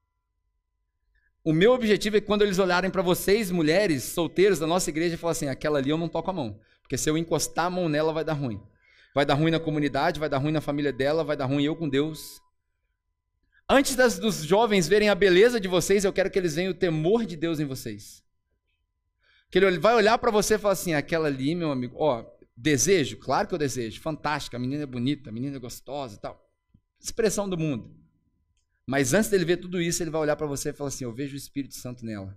[1.43, 5.17] O meu objetivo é que quando eles olharem para vocês, mulheres, solteiros da nossa igreja,
[5.17, 6.59] falar assim: aquela ali eu não toco a mão.
[6.81, 8.61] Porque se eu encostar a mão nela, vai dar ruim.
[9.13, 11.75] Vai dar ruim na comunidade, vai dar ruim na família dela, vai dar ruim eu
[11.75, 12.41] com Deus.
[13.69, 16.75] Antes das, dos jovens verem a beleza de vocês, eu quero que eles vejam o
[16.75, 18.23] temor de Deus em vocês.
[19.51, 22.25] Que ele vai olhar para você e falar assim: aquela ali, meu amigo, ó,
[22.55, 23.17] desejo?
[23.17, 24.01] Claro que eu desejo.
[24.01, 26.43] Fantástica, a menina é bonita, a menina é gostosa e tal.
[26.99, 27.98] Expressão do mundo.
[28.89, 31.13] Mas antes dele ver tudo isso, ele vai olhar para você e falar assim: eu
[31.13, 32.35] vejo o Espírito Santo nela.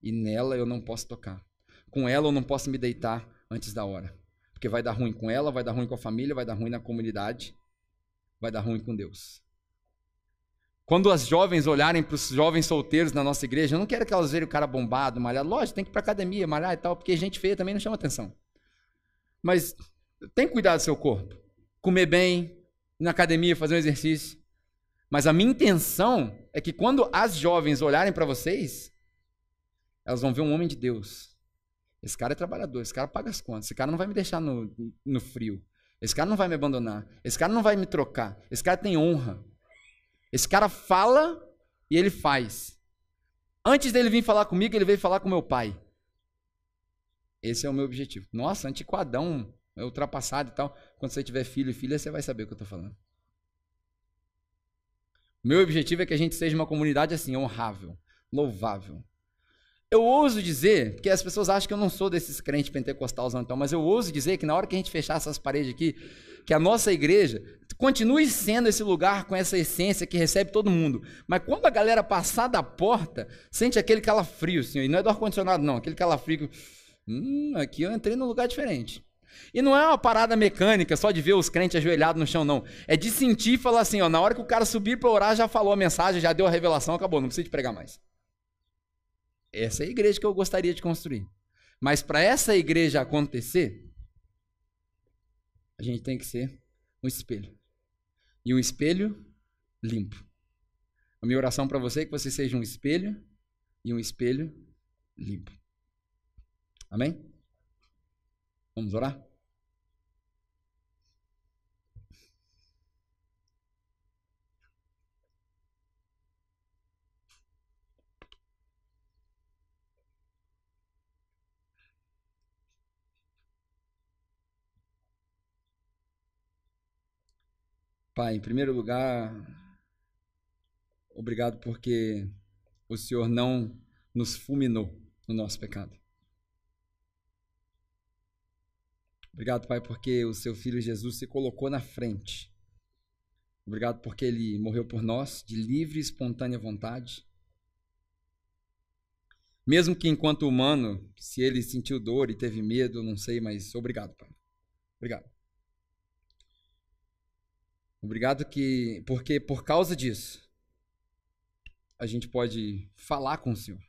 [0.00, 1.44] E nela eu não posso tocar.
[1.90, 4.16] Com ela eu não posso me deitar antes da hora.
[4.52, 6.70] Porque vai dar ruim com ela, vai dar ruim com a família, vai dar ruim
[6.70, 7.56] na comunidade,
[8.40, 9.42] vai dar ruim com Deus.
[10.86, 14.14] Quando as jovens olharem para os jovens solteiros na nossa igreja, eu não quero que
[14.14, 15.48] elas vejam o cara bombado, malhado.
[15.48, 17.96] Lógico, tem que ir para academia, malhar e tal, porque gente feia também não chama
[17.96, 18.32] atenção.
[19.42, 19.74] Mas
[20.36, 21.34] tem que cuidar do seu corpo.
[21.80, 22.56] Comer bem,
[23.00, 24.39] ir na academia, fazer um exercício.
[25.10, 28.94] Mas a minha intenção é que quando as jovens olharem para vocês,
[30.04, 31.36] elas vão ver um homem de Deus.
[32.02, 34.40] Esse cara é trabalhador, esse cara paga as contas, esse cara não vai me deixar
[34.40, 35.62] no, no frio.
[36.00, 37.06] Esse cara não vai me abandonar.
[37.22, 38.40] Esse cara não vai me trocar.
[38.50, 39.44] Esse cara tem honra.
[40.32, 41.38] Esse cara fala
[41.90, 42.80] e ele faz.
[43.64, 45.78] Antes dele vir falar comigo, ele veio falar com meu pai.
[47.42, 48.26] Esse é o meu objetivo.
[48.32, 50.74] Nossa, antiquadão, ultrapassado e tal.
[50.98, 52.96] Quando você tiver filho e filha, você vai saber o que eu estou falando.
[55.42, 57.96] Meu objetivo é que a gente seja uma comunidade assim, honrável,
[58.32, 59.02] louvável.
[59.90, 63.56] Eu ouso dizer, porque as pessoas acham que eu não sou desses crentes pentecostais, então,
[63.56, 65.96] mas eu ouso dizer que na hora que a gente fechar essas paredes aqui,
[66.46, 67.42] que a nossa igreja
[67.76, 71.02] continue sendo esse lugar com essa essência que recebe todo mundo.
[71.26, 74.84] Mas quando a galera passar da porta, sente aquele calafrio, senhor.
[74.84, 75.76] E não é do ar-condicionado, não.
[75.76, 76.50] Aquele calafrio.
[77.08, 79.02] Hum, aqui eu entrei num lugar diferente.
[79.52, 82.64] E não é uma parada mecânica só de ver os crentes ajoelhados no chão, não.
[82.86, 85.36] É de sentir e falar assim, ó, na hora que o cara subir para orar,
[85.36, 88.00] já falou a mensagem, já deu a revelação, acabou, não precisa de pregar mais.
[89.52, 91.26] Essa é a igreja que eu gostaria de construir.
[91.80, 93.90] Mas para essa igreja acontecer,
[95.78, 96.60] a gente tem que ser
[97.02, 97.58] um espelho.
[98.44, 99.24] E um espelho
[99.82, 100.24] limpo.
[101.22, 103.22] A minha oração para você é que você seja um espelho
[103.84, 104.54] e um espelho
[105.16, 105.52] limpo.
[106.90, 107.24] Amém?
[108.74, 109.29] Vamos orar?
[128.20, 129.34] Pai, em primeiro lugar,
[131.14, 132.28] obrigado porque
[132.86, 133.74] o Senhor não
[134.14, 134.94] nos fulminou
[135.26, 135.98] no nosso pecado.
[139.32, 142.54] Obrigado, Pai, porque o seu filho Jesus se colocou na frente.
[143.66, 147.26] Obrigado porque ele morreu por nós de livre e espontânea vontade.
[149.66, 154.14] Mesmo que enquanto humano, se ele sentiu dor e teve medo, não sei, mas obrigado,
[154.14, 154.28] Pai.
[154.98, 155.39] Obrigado.
[158.02, 160.48] Obrigado que porque por causa disso
[161.98, 163.80] a gente pode falar com o Senhor.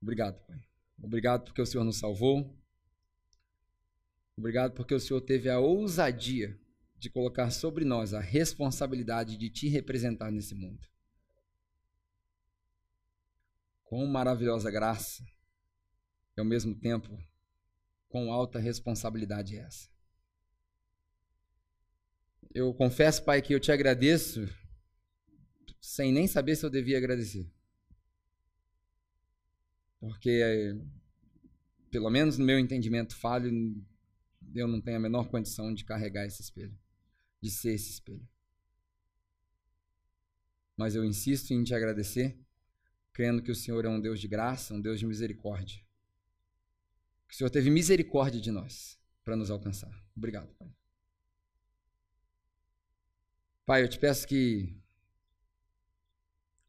[0.00, 0.62] Obrigado, Pai.
[1.02, 2.56] Obrigado porque o Senhor nos salvou.
[4.36, 6.56] Obrigado porque o Senhor teve a ousadia
[6.96, 10.86] de colocar sobre nós a responsabilidade de te representar nesse mundo.
[13.82, 15.24] Com maravilhosa graça
[16.36, 17.18] e ao mesmo tempo
[18.08, 19.95] com alta responsabilidade é essa.
[22.54, 24.48] Eu confesso, Pai, que eu te agradeço
[25.80, 27.50] sem nem saber se eu devia agradecer.
[30.00, 30.76] Porque,
[31.90, 33.50] pelo menos no meu entendimento falho,
[34.54, 36.76] eu não tenho a menor condição de carregar esse espelho,
[37.40, 38.26] de ser esse espelho.
[40.76, 42.38] Mas eu insisto em te agradecer,
[43.12, 45.80] crendo que o Senhor é um Deus de graça, um Deus de misericórdia.
[47.28, 49.90] Que o Senhor teve misericórdia de nós para nos alcançar.
[50.14, 50.70] Obrigado, Pai.
[53.66, 54.80] Pai, eu te peço que,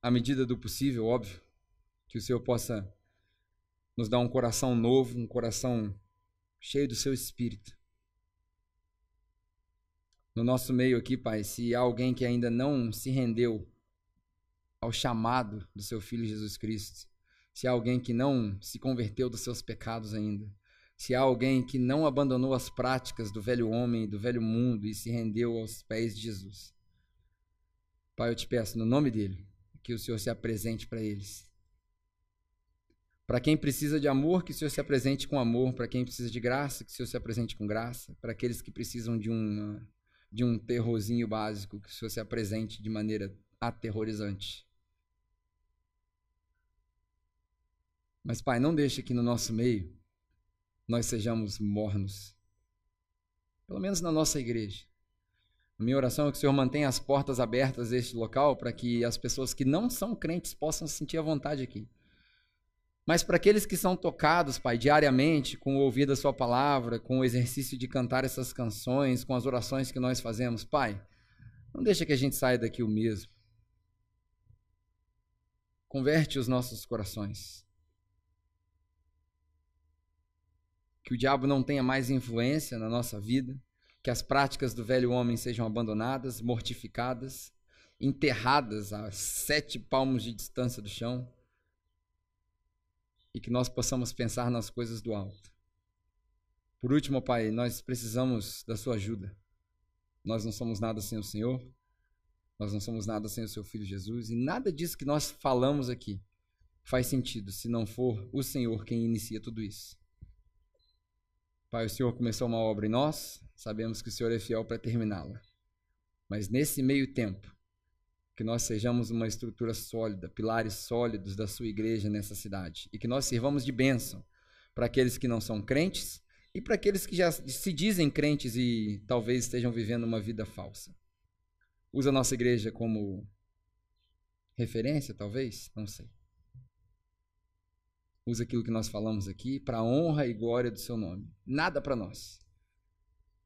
[0.01, 1.39] à medida do possível, óbvio,
[2.07, 2.91] que o Senhor possa
[3.95, 5.93] nos dar um coração novo, um coração
[6.59, 7.77] cheio do seu espírito.
[10.33, 13.71] No nosso meio aqui, Pai, se há alguém que ainda não se rendeu
[14.81, 17.07] ao chamado do seu Filho Jesus Cristo,
[17.53, 20.51] se há alguém que não se converteu dos seus pecados ainda,
[20.95, 24.95] se há alguém que não abandonou as práticas do velho homem, do velho mundo e
[24.95, 26.75] se rendeu aos pés de Jesus,
[28.17, 29.47] Pai, eu te peço, no nome dele,
[29.83, 31.47] que o Senhor se apresente para eles.
[33.27, 35.73] Para quem precisa de amor, que o Senhor se apresente com amor.
[35.73, 38.17] Para quem precisa de graça, que o Senhor se apresente com graça.
[38.19, 39.79] Para aqueles que precisam de, um
[40.31, 44.67] de um terrorzinho básico, que o Senhor se apresente de maneira aterrorizante.
[48.23, 49.95] Mas, Pai, não deixe que no nosso meio
[50.87, 52.35] nós sejamos mornos.
[53.67, 54.87] Pelo menos na nossa igreja.
[55.79, 59.05] A minha oração é que o Senhor mantenha as portas abertas deste local para que
[59.05, 61.87] as pessoas que não são crentes possam sentir a vontade aqui.
[63.05, 67.19] Mas para aqueles que são tocados, Pai, diariamente, com o ouvir da Sua palavra, com
[67.19, 70.99] o exercício de cantar essas canções, com as orações que nós fazemos, Pai,
[71.73, 73.31] não deixa que a gente saia daqui o mesmo.
[75.87, 77.65] Converte os nossos corações.
[81.03, 83.57] Que o diabo não tenha mais influência na nossa vida
[84.07, 87.51] que as práticas do velho homem sejam abandonadas, mortificadas,
[87.99, 91.29] enterradas a sete palmos de distância do chão
[93.33, 95.51] e que nós possamos pensar nas coisas do alto.
[96.79, 99.35] Por último, Pai, nós precisamos da Sua ajuda.
[100.23, 101.61] Nós não somos nada sem o Senhor,
[102.57, 105.89] nós não somos nada sem o Seu Filho Jesus, e nada disso que nós falamos
[105.89, 106.23] aqui
[106.81, 109.97] faz sentido se não for o Senhor quem inicia tudo isso.
[111.69, 114.79] Pai, o Senhor começou uma obra em nós, sabemos que o Senhor é fiel para
[114.79, 115.41] terminá-la.
[116.29, 117.53] Mas nesse meio tempo,
[118.37, 123.07] que nós sejamos uma estrutura sólida, pilares sólidos da sua igreja nessa cidade e que
[123.07, 124.23] nós sirvamos de bênção
[124.73, 129.03] para aqueles que não são crentes e para aqueles que já se dizem crentes e
[129.05, 130.95] talvez estejam vivendo uma vida falsa.
[131.91, 133.27] Usa a nossa igreja como
[134.55, 135.69] referência, talvez?
[135.75, 136.07] Não sei.
[138.27, 141.27] Usa aquilo que nós falamos aqui para a honra e glória do seu nome.
[141.43, 142.39] Nada para nós.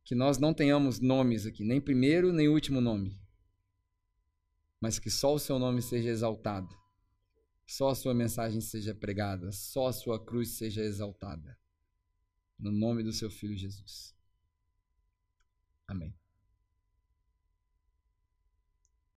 [0.04, 3.22] Que nós não tenhamos nomes aqui, nem primeiro nem último nome
[4.82, 6.76] mas que só o seu nome seja exaltado,
[7.68, 11.58] só a sua mensagem seja pregada, só a sua cruz seja exaltada.
[12.58, 14.16] No nome do seu filho Jesus.
[15.88, 16.21] Amém.